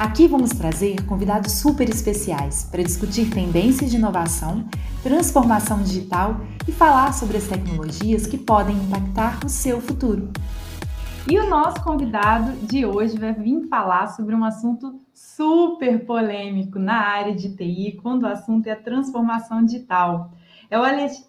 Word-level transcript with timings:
Aqui 0.00 0.26
vamos 0.26 0.48
trazer 0.52 1.04
convidados 1.04 1.52
super 1.60 1.86
especiais 1.86 2.64
para 2.64 2.82
discutir 2.82 3.28
tendências 3.28 3.90
de 3.90 3.98
inovação, 3.98 4.64
transformação 5.02 5.82
digital 5.82 6.40
e 6.66 6.72
falar 6.72 7.12
sobre 7.12 7.36
as 7.36 7.46
tecnologias 7.46 8.26
que 8.26 8.38
podem 8.38 8.74
impactar 8.76 9.44
o 9.44 9.48
seu 9.50 9.78
futuro. 9.78 10.30
E 11.30 11.38
o 11.38 11.50
nosso 11.50 11.84
convidado 11.84 12.50
de 12.66 12.86
hoje 12.86 13.18
vai 13.18 13.34
vir 13.34 13.68
falar 13.68 14.06
sobre 14.06 14.34
um 14.34 14.42
assunto 14.42 14.98
super 15.12 16.06
polêmico 16.06 16.78
na 16.78 16.98
área 16.98 17.34
de 17.34 17.54
TI, 17.54 17.98
quando 18.02 18.22
o 18.22 18.28
assunto 18.28 18.68
é 18.68 18.72
a 18.72 18.76
transformação 18.76 19.62
digital. 19.62 20.32
É 20.70 20.78
o 20.78 20.82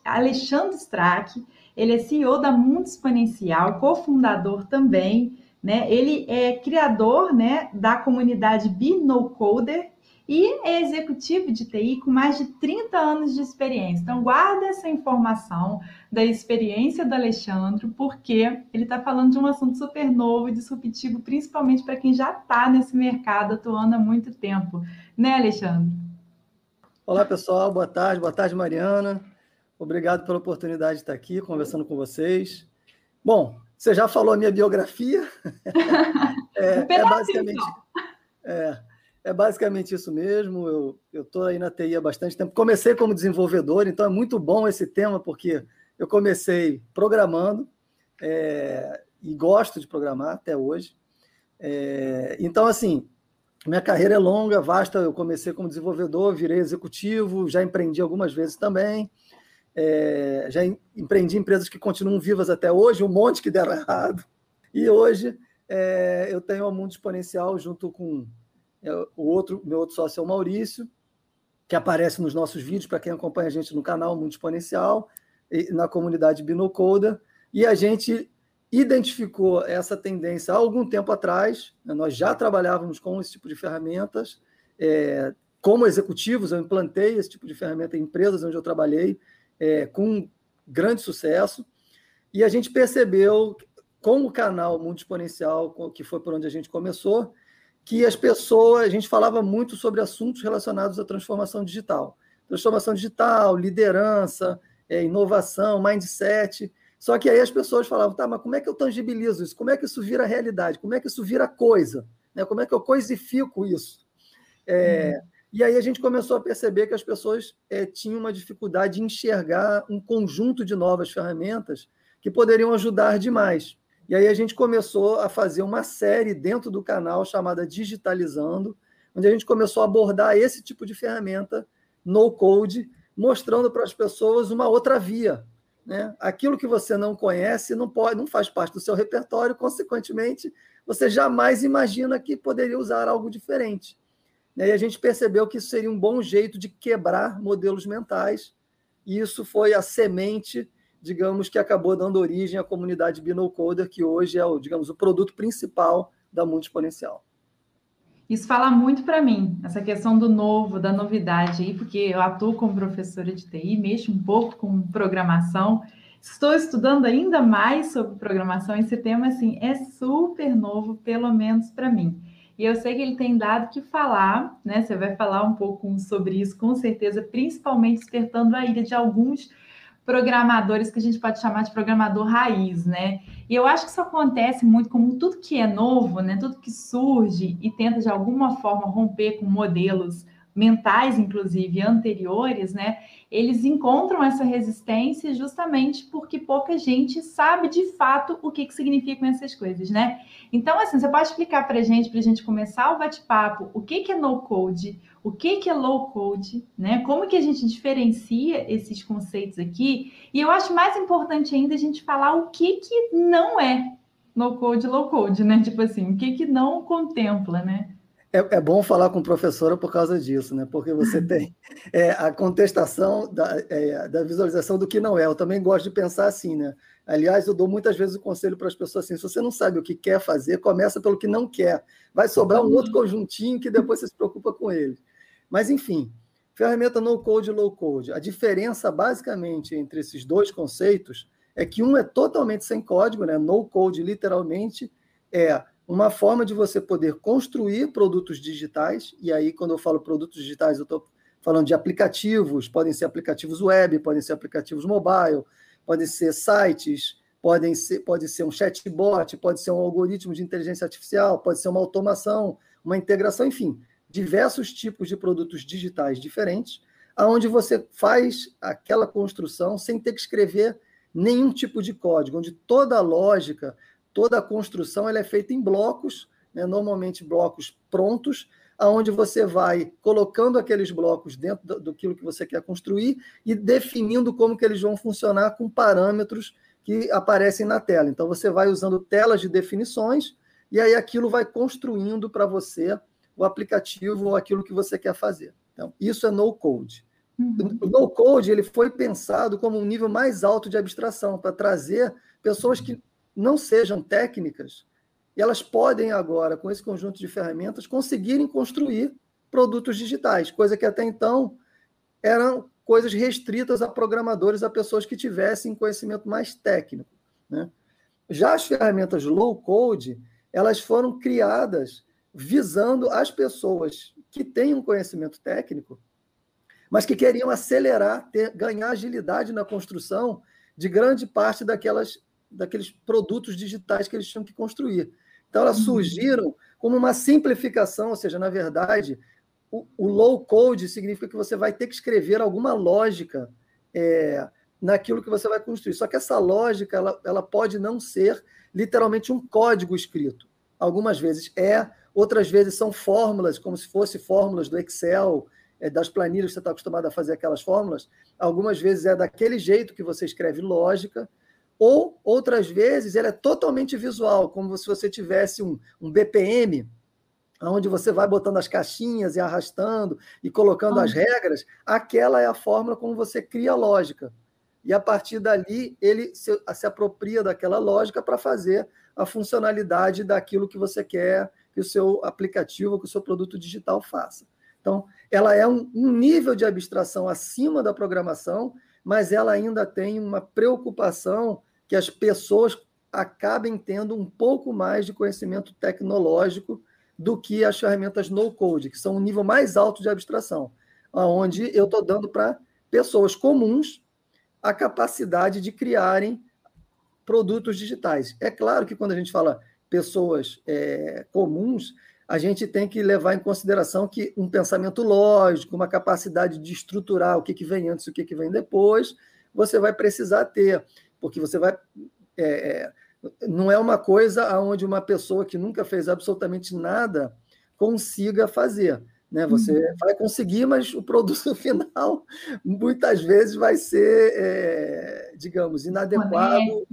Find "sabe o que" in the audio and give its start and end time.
229.51-229.95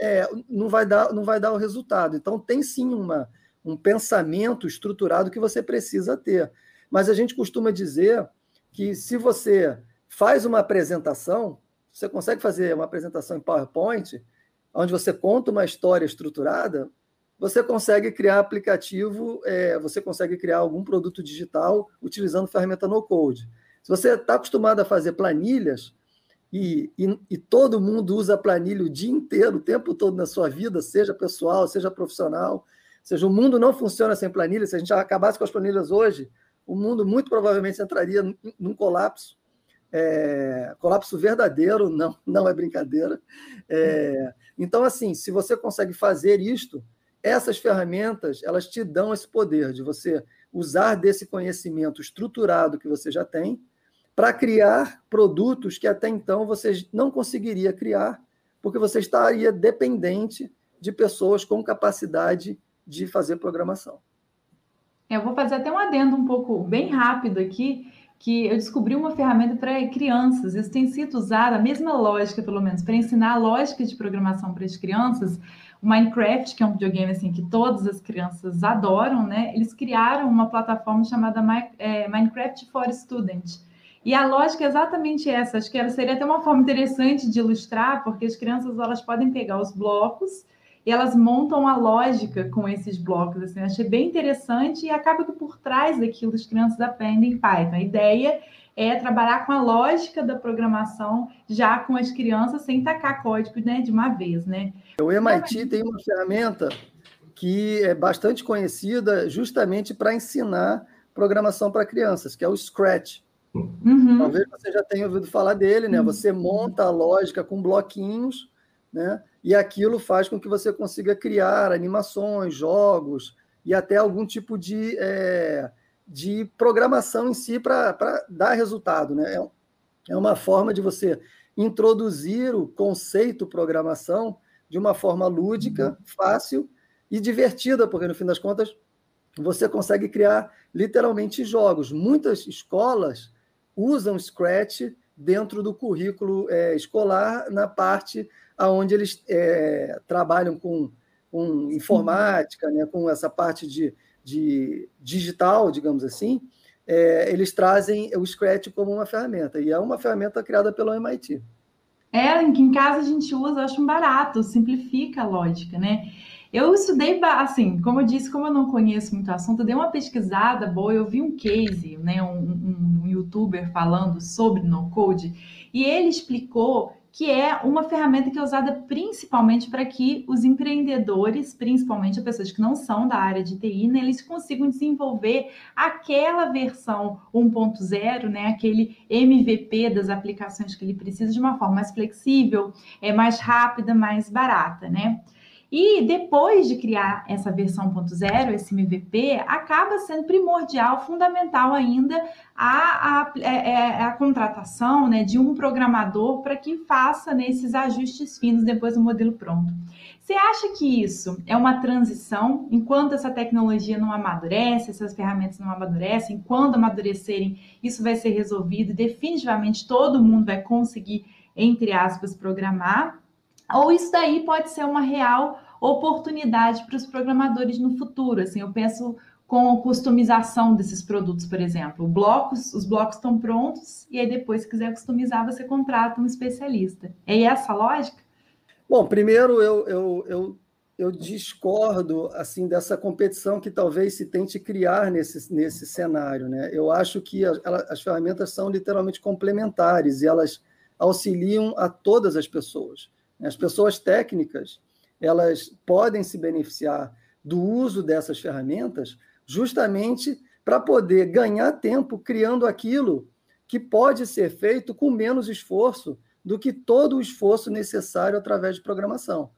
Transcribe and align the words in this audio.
é, 0.00 0.28
não, 0.48 0.68
vai 0.68 0.86
dar, 0.86 1.12
não 1.12 1.24
vai 1.24 1.38
dar 1.38 1.52
o 1.52 1.56
resultado. 1.58 2.16
Então, 2.16 2.38
tem 2.38 2.62
sim 2.62 2.94
uma, 2.94 3.28
um 3.64 3.76
pensamento 3.76 4.66
estruturado 4.66 5.30
que 5.30 5.40
você 5.40 5.62
precisa 5.62 6.16
ter. 6.16 6.50
Mas 6.90 7.10
a 7.10 7.14
gente 7.14 7.34
costuma 7.34 7.70
dizer 7.70 8.26
que 8.72 8.94
se 8.94 9.16
você 9.16 9.78
faz 10.08 10.46
uma 10.46 10.60
apresentação, 10.60 11.58
você 11.92 12.08
consegue 12.08 12.40
fazer 12.40 12.74
uma 12.74 12.84
apresentação 12.84 13.36
em 13.36 13.40
PowerPoint, 13.40 14.22
onde 14.72 14.92
você 14.92 15.12
conta 15.12 15.50
uma 15.50 15.64
história 15.64 16.04
estruturada, 16.04 16.88
você 17.38 17.62
consegue 17.62 18.10
criar 18.10 18.40
aplicativo, 18.40 19.40
é, 19.44 19.78
você 19.78 20.00
consegue 20.00 20.36
criar 20.36 20.58
algum 20.58 20.82
produto 20.82 21.22
digital 21.22 21.88
utilizando 22.02 22.48
ferramenta 22.48 22.88
no 22.88 23.02
code. 23.02 23.48
Se 23.82 23.88
você 23.88 24.14
está 24.14 24.34
acostumado 24.34 24.80
a 24.80 24.84
fazer 24.84 25.12
planilhas, 25.12 25.94
e, 26.52 26.90
e, 26.98 27.18
e, 27.28 27.36
todo 27.36 27.80
mundo 27.80 28.16
usa 28.16 28.36
planilha 28.36 28.82
o 28.82 28.88
dia 28.88 29.10
inteiro, 29.10 29.58
o 29.58 29.60
tempo 29.60 29.94
todo 29.94 30.16
na 30.16 30.24
sua 30.24 30.48
vida, 30.48 30.80
seja 30.80 31.12
pessoal, 31.12 31.68
seja 31.68 31.90
profissional, 31.90 32.66
seja, 33.02 33.26
o 33.26 33.30
mundo 33.30 33.58
não 33.58 33.72
funciona 33.72 34.16
sem 34.16 34.30
planilha. 34.30 34.66
Se 34.66 34.74
a 34.74 34.78
gente 34.78 34.92
acabasse 34.92 35.36
com 35.36 35.44
as 35.44 35.50
planilhas 35.50 35.90
hoje, 35.90 36.30
o 36.66 36.74
mundo 36.74 37.04
muito 37.04 37.28
provavelmente 37.28 37.80
entraria 37.80 38.22
num 38.58 38.74
colapso 38.74 39.37
é, 39.92 40.74
colapso 40.78 41.18
verdadeiro, 41.18 41.88
não, 41.88 42.16
não 42.26 42.48
é 42.48 42.54
brincadeira. 42.54 43.20
É, 43.68 44.34
então, 44.58 44.84
assim, 44.84 45.14
se 45.14 45.30
você 45.30 45.56
consegue 45.56 45.92
fazer 45.92 46.40
isto, 46.40 46.82
essas 47.22 47.58
ferramentas 47.58 48.42
elas 48.42 48.66
te 48.66 48.84
dão 48.84 49.12
esse 49.12 49.26
poder 49.26 49.72
de 49.72 49.82
você 49.82 50.22
usar 50.52 50.94
desse 50.94 51.26
conhecimento 51.26 52.00
estruturado 52.00 52.78
que 52.78 52.88
você 52.88 53.10
já 53.10 53.24
tem 53.24 53.60
para 54.14 54.32
criar 54.32 55.02
produtos 55.08 55.78
que 55.78 55.86
até 55.86 56.08
então 56.08 56.46
você 56.46 56.84
não 56.92 57.10
conseguiria 57.10 57.72
criar, 57.72 58.20
porque 58.60 58.78
você 58.78 58.98
estaria 58.98 59.52
dependente 59.52 60.52
de 60.80 60.90
pessoas 60.90 61.44
com 61.44 61.62
capacidade 61.62 62.58
de 62.86 63.06
fazer 63.06 63.36
programação. 63.36 64.00
Eu 65.08 65.22
vou 65.22 65.34
fazer 65.34 65.56
até 65.56 65.70
um 65.70 65.78
adendo 65.78 66.16
um 66.16 66.26
pouco 66.26 66.62
bem 66.64 66.90
rápido 66.90 67.38
aqui, 67.38 67.90
que 68.18 68.46
eu 68.46 68.56
descobri 68.56 68.96
uma 68.96 69.12
ferramenta 69.12 69.56
para 69.56 69.86
crianças. 69.88 70.54
Isso 70.54 70.70
tem 70.70 70.88
sido 70.88 71.16
usado, 71.16 71.54
a 71.54 71.58
mesma 71.58 71.92
lógica, 71.92 72.42
pelo 72.42 72.60
menos, 72.60 72.82
para 72.82 72.94
ensinar 72.94 73.34
a 73.34 73.36
lógica 73.36 73.84
de 73.84 73.94
programação 73.94 74.52
para 74.52 74.64
as 74.64 74.76
crianças. 74.76 75.38
O 75.80 75.88
Minecraft, 75.88 76.56
que 76.56 76.62
é 76.62 76.66
um 76.66 76.72
videogame 76.72 77.12
assim 77.12 77.32
que 77.32 77.42
todas 77.42 77.86
as 77.86 78.00
crianças 78.00 78.64
adoram, 78.64 79.24
né? 79.24 79.52
Eles 79.54 79.72
criaram 79.72 80.28
uma 80.28 80.46
plataforma 80.46 81.04
chamada 81.04 81.40
é, 81.78 82.08
Minecraft 82.08 82.66
for 82.72 82.92
Student. 82.92 83.58
E 84.04 84.14
a 84.14 84.26
lógica 84.26 84.64
é 84.64 84.66
exatamente 84.66 85.30
essa. 85.30 85.58
Acho 85.58 85.70
que 85.70 85.90
seria 85.90 86.14
até 86.14 86.24
uma 86.24 86.40
forma 86.40 86.62
interessante 86.62 87.30
de 87.30 87.38
ilustrar, 87.38 88.02
porque 88.02 88.26
as 88.26 88.34
crianças 88.34 88.78
elas 88.78 89.00
podem 89.00 89.30
pegar 89.30 89.60
os 89.60 89.70
blocos 89.70 90.44
e 90.88 90.90
elas 90.90 91.14
montam 91.14 91.68
a 91.68 91.76
lógica 91.76 92.48
com 92.48 92.66
esses 92.66 92.96
blocos. 92.96 93.42
Assim, 93.42 93.60
achei 93.60 93.86
bem 93.86 94.08
interessante 94.08 94.86
e 94.86 94.90
acaba 94.90 95.22
que 95.22 95.32
por 95.32 95.58
trás 95.58 96.00
daquilo 96.00 96.34
as 96.34 96.46
crianças 96.46 96.80
aprendem 96.80 97.36
Python. 97.36 97.74
A 97.74 97.80
ideia 97.82 98.40
é 98.74 98.96
trabalhar 98.96 99.44
com 99.44 99.52
a 99.52 99.62
lógica 99.62 100.22
da 100.22 100.34
programação 100.34 101.28
já 101.46 101.78
com 101.80 101.94
as 101.94 102.10
crianças 102.10 102.62
sem 102.62 102.82
tacar 102.82 103.22
código 103.22 103.60
né, 103.60 103.82
de 103.82 103.90
uma 103.90 104.08
vez, 104.08 104.46
né? 104.46 104.72
O 104.98 105.12
MIT 105.12 105.66
tem 105.66 105.82
uma 105.82 106.00
ferramenta 106.00 106.70
que 107.34 107.82
é 107.82 107.94
bastante 107.94 108.42
conhecida 108.42 109.28
justamente 109.28 109.92
para 109.92 110.14
ensinar 110.14 110.86
programação 111.12 111.70
para 111.70 111.84
crianças, 111.84 112.34
que 112.34 112.46
é 112.46 112.48
o 112.48 112.56
Scratch. 112.56 113.20
Uhum. 113.54 114.16
Talvez 114.20 114.46
você 114.50 114.72
já 114.72 114.82
tenha 114.84 115.06
ouvido 115.06 115.26
falar 115.26 115.52
dele, 115.52 115.86
né? 115.86 116.00
Uhum. 116.00 116.06
Você 116.06 116.32
monta 116.32 116.84
a 116.84 116.90
lógica 116.90 117.44
com 117.44 117.60
bloquinhos, 117.60 118.48
né? 118.92 119.22
E 119.42 119.54
aquilo 119.54 119.98
faz 119.98 120.28
com 120.28 120.40
que 120.40 120.48
você 120.48 120.72
consiga 120.72 121.14
criar 121.14 121.72
animações, 121.72 122.54
jogos 122.54 123.36
e 123.64 123.74
até 123.74 123.96
algum 123.96 124.26
tipo 124.26 124.58
de, 124.58 124.96
é, 124.98 125.70
de 126.06 126.44
programação 126.56 127.28
em 127.28 127.34
si 127.34 127.60
para 127.60 128.24
dar 128.28 128.54
resultado, 128.54 129.14
né? 129.14 129.34
É, 129.34 129.50
é 130.10 130.16
uma 130.16 130.34
forma 130.34 130.72
de 130.72 130.80
você 130.80 131.20
introduzir 131.56 132.54
o 132.54 132.66
conceito 132.68 133.46
programação 133.46 134.38
de 134.68 134.78
uma 134.78 134.94
forma 134.94 135.26
lúdica, 135.26 135.90
uhum. 135.90 135.96
fácil 136.04 136.70
e 137.10 137.20
divertida, 137.20 137.86
porque 137.86 138.06
no 138.06 138.14
fim 138.14 138.24
das 138.24 138.38
contas 138.38 138.74
você 139.36 139.68
consegue 139.68 140.08
criar 140.08 140.52
literalmente 140.74 141.44
jogos. 141.44 141.92
Muitas 141.92 142.46
escolas 142.46 143.32
usam 143.74 144.18
Scratch 144.18 144.92
dentro 145.16 145.62
do 145.62 145.74
currículo 145.74 146.48
é, 146.50 146.74
escolar 146.74 147.50
na 147.50 147.66
parte 147.66 148.28
onde 148.58 148.94
eles 148.94 149.22
é, 149.28 150.00
trabalham 150.06 150.58
com, 150.58 150.90
com 151.30 151.70
informática, 151.70 152.70
né, 152.70 152.86
com 152.86 153.08
essa 153.08 153.30
parte 153.30 153.66
de, 153.66 153.94
de 154.24 154.88
digital, 155.00 155.70
digamos 155.70 156.02
assim, 156.02 156.40
é, 156.86 157.30
eles 157.30 157.52
trazem 157.52 158.10
o 158.16 158.24
Scratch 158.24 158.68
como 158.74 158.92
uma 158.92 159.06
ferramenta, 159.06 159.60
e 159.60 159.70
é 159.70 159.78
uma 159.78 159.98
ferramenta 159.98 160.42
criada 160.42 160.72
pelo 160.72 160.94
MIT. 160.94 161.42
É, 162.10 162.42
em 162.42 162.72
casa 162.72 163.00
a 163.00 163.04
gente 163.04 163.34
usa, 163.34 163.62
acho 163.62 163.80
um 163.80 163.86
barato, 163.86 164.42
simplifica 164.42 165.22
a 165.22 165.26
lógica, 165.26 165.78
né? 165.78 166.10
Eu 166.50 166.72
estudei, 166.72 167.22
assim, 167.22 167.78
como 167.82 168.00
eu 168.00 168.06
disse, 168.06 168.32
como 168.32 168.46
eu 168.46 168.52
não 168.52 168.70
conheço 168.70 169.14
muito 169.14 169.30
o 169.30 169.34
assunto, 169.34 169.60
eu 169.60 169.66
dei 169.66 169.74
uma 169.74 169.90
pesquisada 169.90 170.66
boa, 170.66 170.94
eu 170.94 171.06
vi 171.06 171.20
um 171.20 171.36
case, 171.36 171.98
né, 171.98 172.22
um, 172.22 173.02
um 173.02 173.06
youtuber 173.06 173.70
falando 173.70 174.18
sobre 174.18 174.62
no-code, 174.62 175.68
e 175.74 175.84
ele 175.84 176.08
explicou 176.08 176.96
que 177.18 177.28
é 177.28 177.56
uma 177.64 177.82
ferramenta 177.82 178.30
que 178.30 178.38
é 178.38 178.42
usada 178.42 178.70
principalmente 178.86 179.68
para 179.68 179.84
que 179.84 180.24
os 180.28 180.44
empreendedores, 180.44 181.52
principalmente 181.52 182.20
as 182.20 182.24
pessoas 182.24 182.52
que 182.52 182.60
não 182.60 182.76
são 182.76 183.08
da 183.08 183.16
área 183.16 183.42
de 183.42 183.58
TI, 183.58 183.88
né, 183.88 183.98
eles 183.98 184.22
consigam 184.22 184.70
desenvolver 184.70 185.50
aquela 185.74 186.44
versão 186.52 187.20
1.0, 187.34 188.28
né, 188.28 188.46
aquele 188.46 188.96
MVP 189.10 189.90
das 189.90 190.08
aplicações 190.08 190.76
que 190.76 190.84
ele 190.84 190.94
precisa 190.94 191.32
de 191.32 191.40
uma 191.40 191.58
forma 191.58 191.74
mais 191.74 191.90
flexível, 191.90 192.72
é 193.02 193.12
mais 193.12 193.40
rápida, 193.40 193.92
mais 193.96 194.30
barata, 194.30 194.88
né? 194.88 195.20
E 195.70 196.02
depois 196.02 196.66
de 196.66 196.76
criar 196.76 197.24
essa 197.28 197.52
versão 197.52 197.92
1.0, 197.92 198.54
esse 198.54 198.72
MVP, 198.72 199.42
acaba 199.46 199.98
sendo 199.98 200.24
primordial, 200.24 201.04
fundamental 201.04 201.74
ainda 201.74 202.16
a, 202.56 203.20
a, 203.20 203.32
é, 203.36 203.70
é, 203.70 204.02
a 204.02 204.12
contratação 204.12 205.06
né, 205.08 205.24
de 205.24 205.38
um 205.38 205.54
programador 205.54 206.40
para 206.40 206.56
que 206.56 206.78
faça 206.78 207.34
né, 207.34 207.48
esses 207.48 207.74
ajustes 207.74 208.38
finos 208.38 208.64
depois 208.64 208.94
do 208.94 209.02
modelo 209.02 209.32
pronto. 209.32 209.70
Você 210.18 210.32
acha 210.32 210.68
que 210.76 211.02
isso 211.02 211.42
é 211.46 211.54
uma 211.54 211.80
transição 211.80 212.66
enquanto 212.70 213.14
essa 213.14 213.30
tecnologia 213.30 213.98
não 213.98 214.10
amadurece, 214.10 214.90
essas 214.90 215.14
ferramentas 215.14 215.58
não 215.58 215.70
amadurecem? 215.70 216.42
Quando 216.46 216.76
amadurecerem, 216.76 217.60
isso 217.82 218.02
vai 218.02 218.16
ser 218.16 218.30
resolvido 218.30 218.90
e 218.90 218.94
definitivamente 218.94 219.86
todo 219.86 220.22
mundo 220.22 220.46
vai 220.46 220.62
conseguir, 220.62 221.26
entre 221.54 221.92
aspas, 221.92 222.34
programar? 222.34 223.18
Ou 223.72 223.92
isso 223.92 224.10
daí 224.10 224.44
pode 224.44 224.70
ser 224.70 224.84
uma 224.84 225.00
real 225.00 225.60
oportunidade 225.80 226.84
para 226.86 226.96
os 226.96 227.06
programadores 227.06 227.78
no 227.78 227.96
futuro. 227.96 228.40
Assim, 228.40 228.60
eu 228.60 228.72
penso 228.72 229.16
com 229.46 229.72
a 229.72 229.80
customização 229.80 230.74
desses 230.74 231.02
produtos, 231.02 231.46
por 231.46 231.60
exemplo. 231.60 232.06
Blocos, 232.06 232.74
os 232.74 232.84
blocos 232.84 233.16
estão 233.16 233.38
prontos 233.38 234.06
e 234.10 234.18
aí 234.18 234.28
depois, 234.28 234.62
se 234.62 234.68
quiser 234.68 234.92
customizar, 234.92 235.46
você 235.46 235.64
contrata 235.64 236.20
um 236.20 236.26
especialista. 236.26 237.10
É 237.26 237.42
essa 237.42 237.72
a 237.72 237.74
lógica? 237.74 238.18
Bom, 238.88 239.06
primeiro 239.06 239.62
eu, 239.62 239.86
eu, 239.88 240.24
eu, 240.28 240.58
eu 240.98 241.10
discordo 241.10 242.28
assim 242.34 242.68
dessa 242.68 242.96
competição 242.96 243.58
que 243.58 243.70
talvez 243.70 244.14
se 244.14 244.26
tente 244.26 244.60
criar 244.60 245.10
nesse, 245.10 245.52
nesse 245.52 245.86
cenário. 245.86 246.48
Né? 246.48 246.68
Eu 246.70 246.90
acho 246.92 247.20
que 247.20 247.44
as, 247.44 247.58
as 247.64 248.02
ferramentas 248.02 248.52
são 248.52 248.68
literalmente 248.68 249.20
complementares 249.20 250.20
e 250.20 250.26
elas 250.26 250.62
auxiliam 250.98 251.72
a 251.76 251.88
todas 251.88 252.36
as 252.36 252.46
pessoas. 252.46 253.08
As 253.42 253.56
pessoas 253.56 253.98
técnicas, 253.98 254.80
elas 255.20 255.70
podem 255.86 256.22
se 256.22 256.38
beneficiar 256.38 257.14
do 257.44 257.60
uso 257.60 258.02
dessas 258.02 258.40
ferramentas 258.40 259.16
justamente 259.46 260.40
para 260.64 260.80
poder 260.80 261.26
ganhar 261.26 261.72
tempo 261.72 262.18
criando 262.18 262.66
aquilo 262.66 263.28
que 263.66 263.80
pode 263.80 264.26
ser 264.26 264.50
feito 264.50 264.94
com 264.94 265.10
menos 265.10 265.48
esforço 265.48 266.18
do 266.44 266.58
que 266.58 266.72
todo 266.72 267.16
o 267.16 267.20
esforço 267.20 267.70
necessário 267.70 268.38
através 268.38 268.76
de 268.76 268.82
programação. 268.82 269.50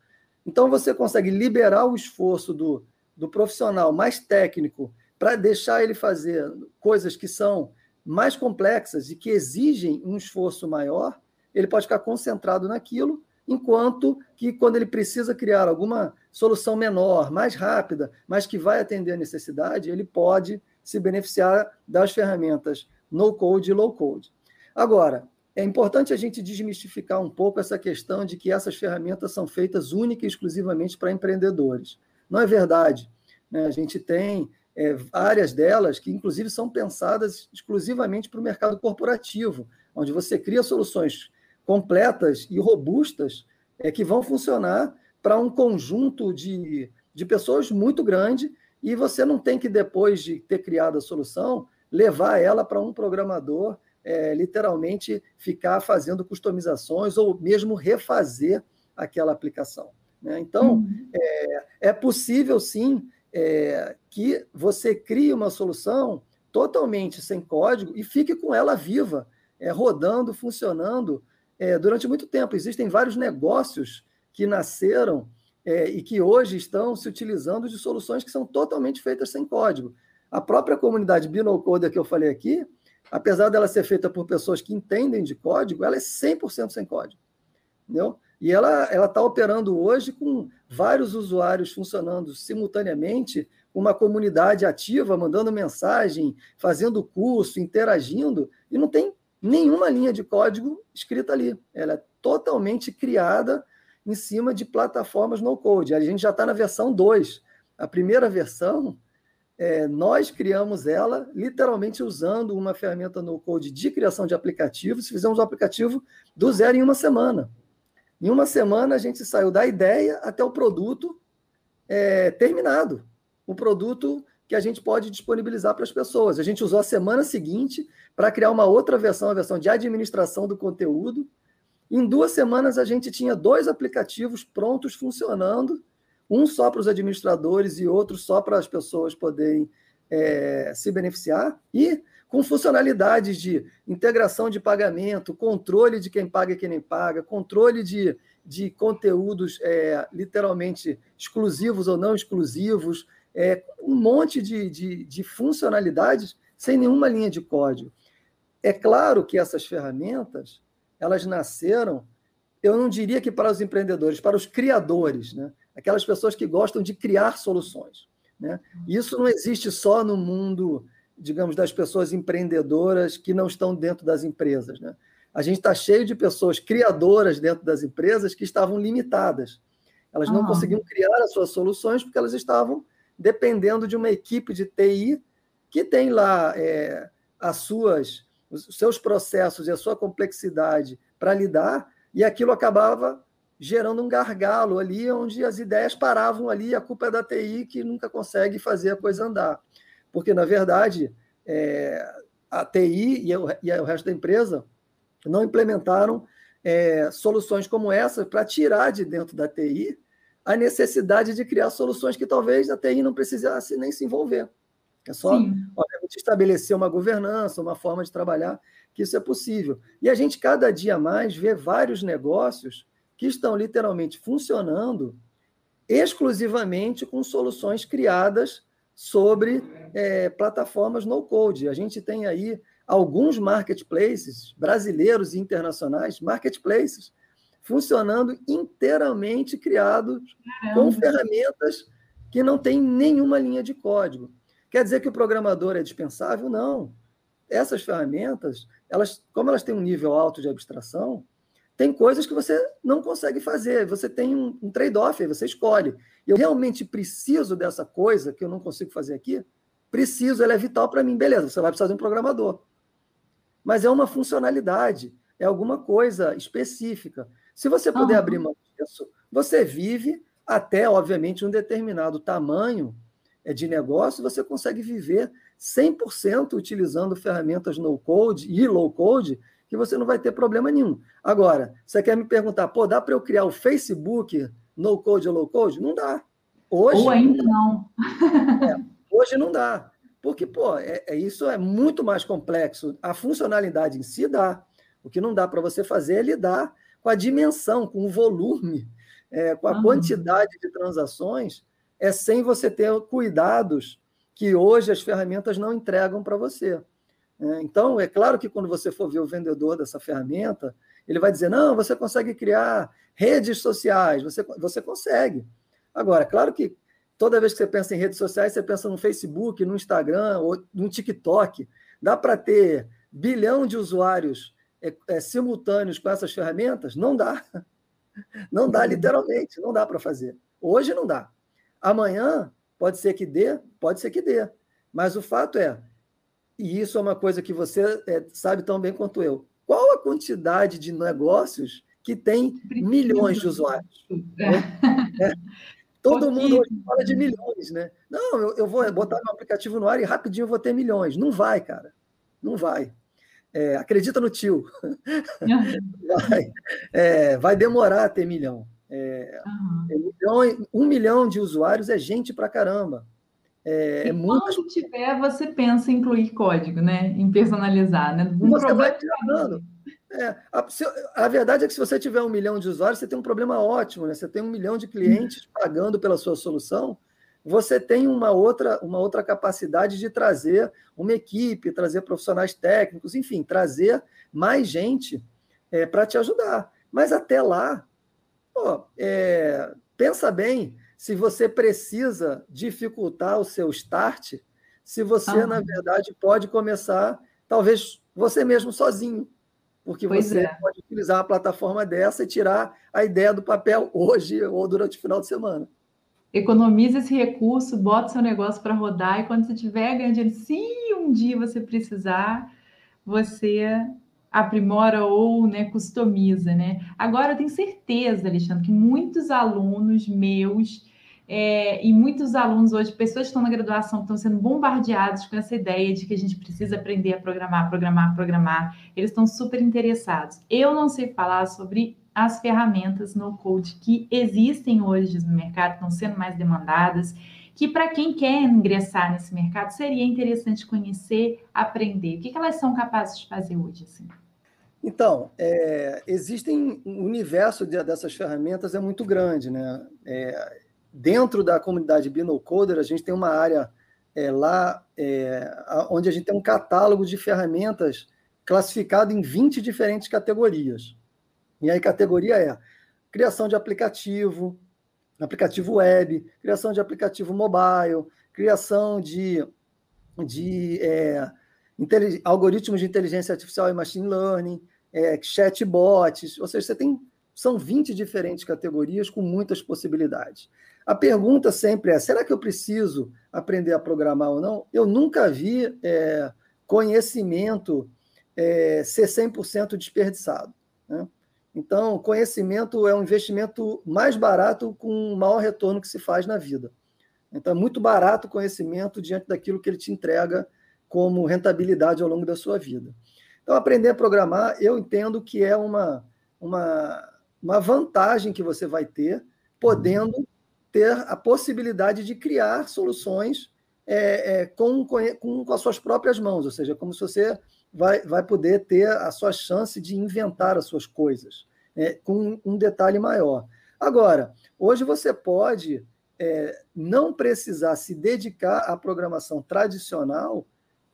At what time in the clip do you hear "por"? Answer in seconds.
84.08-84.24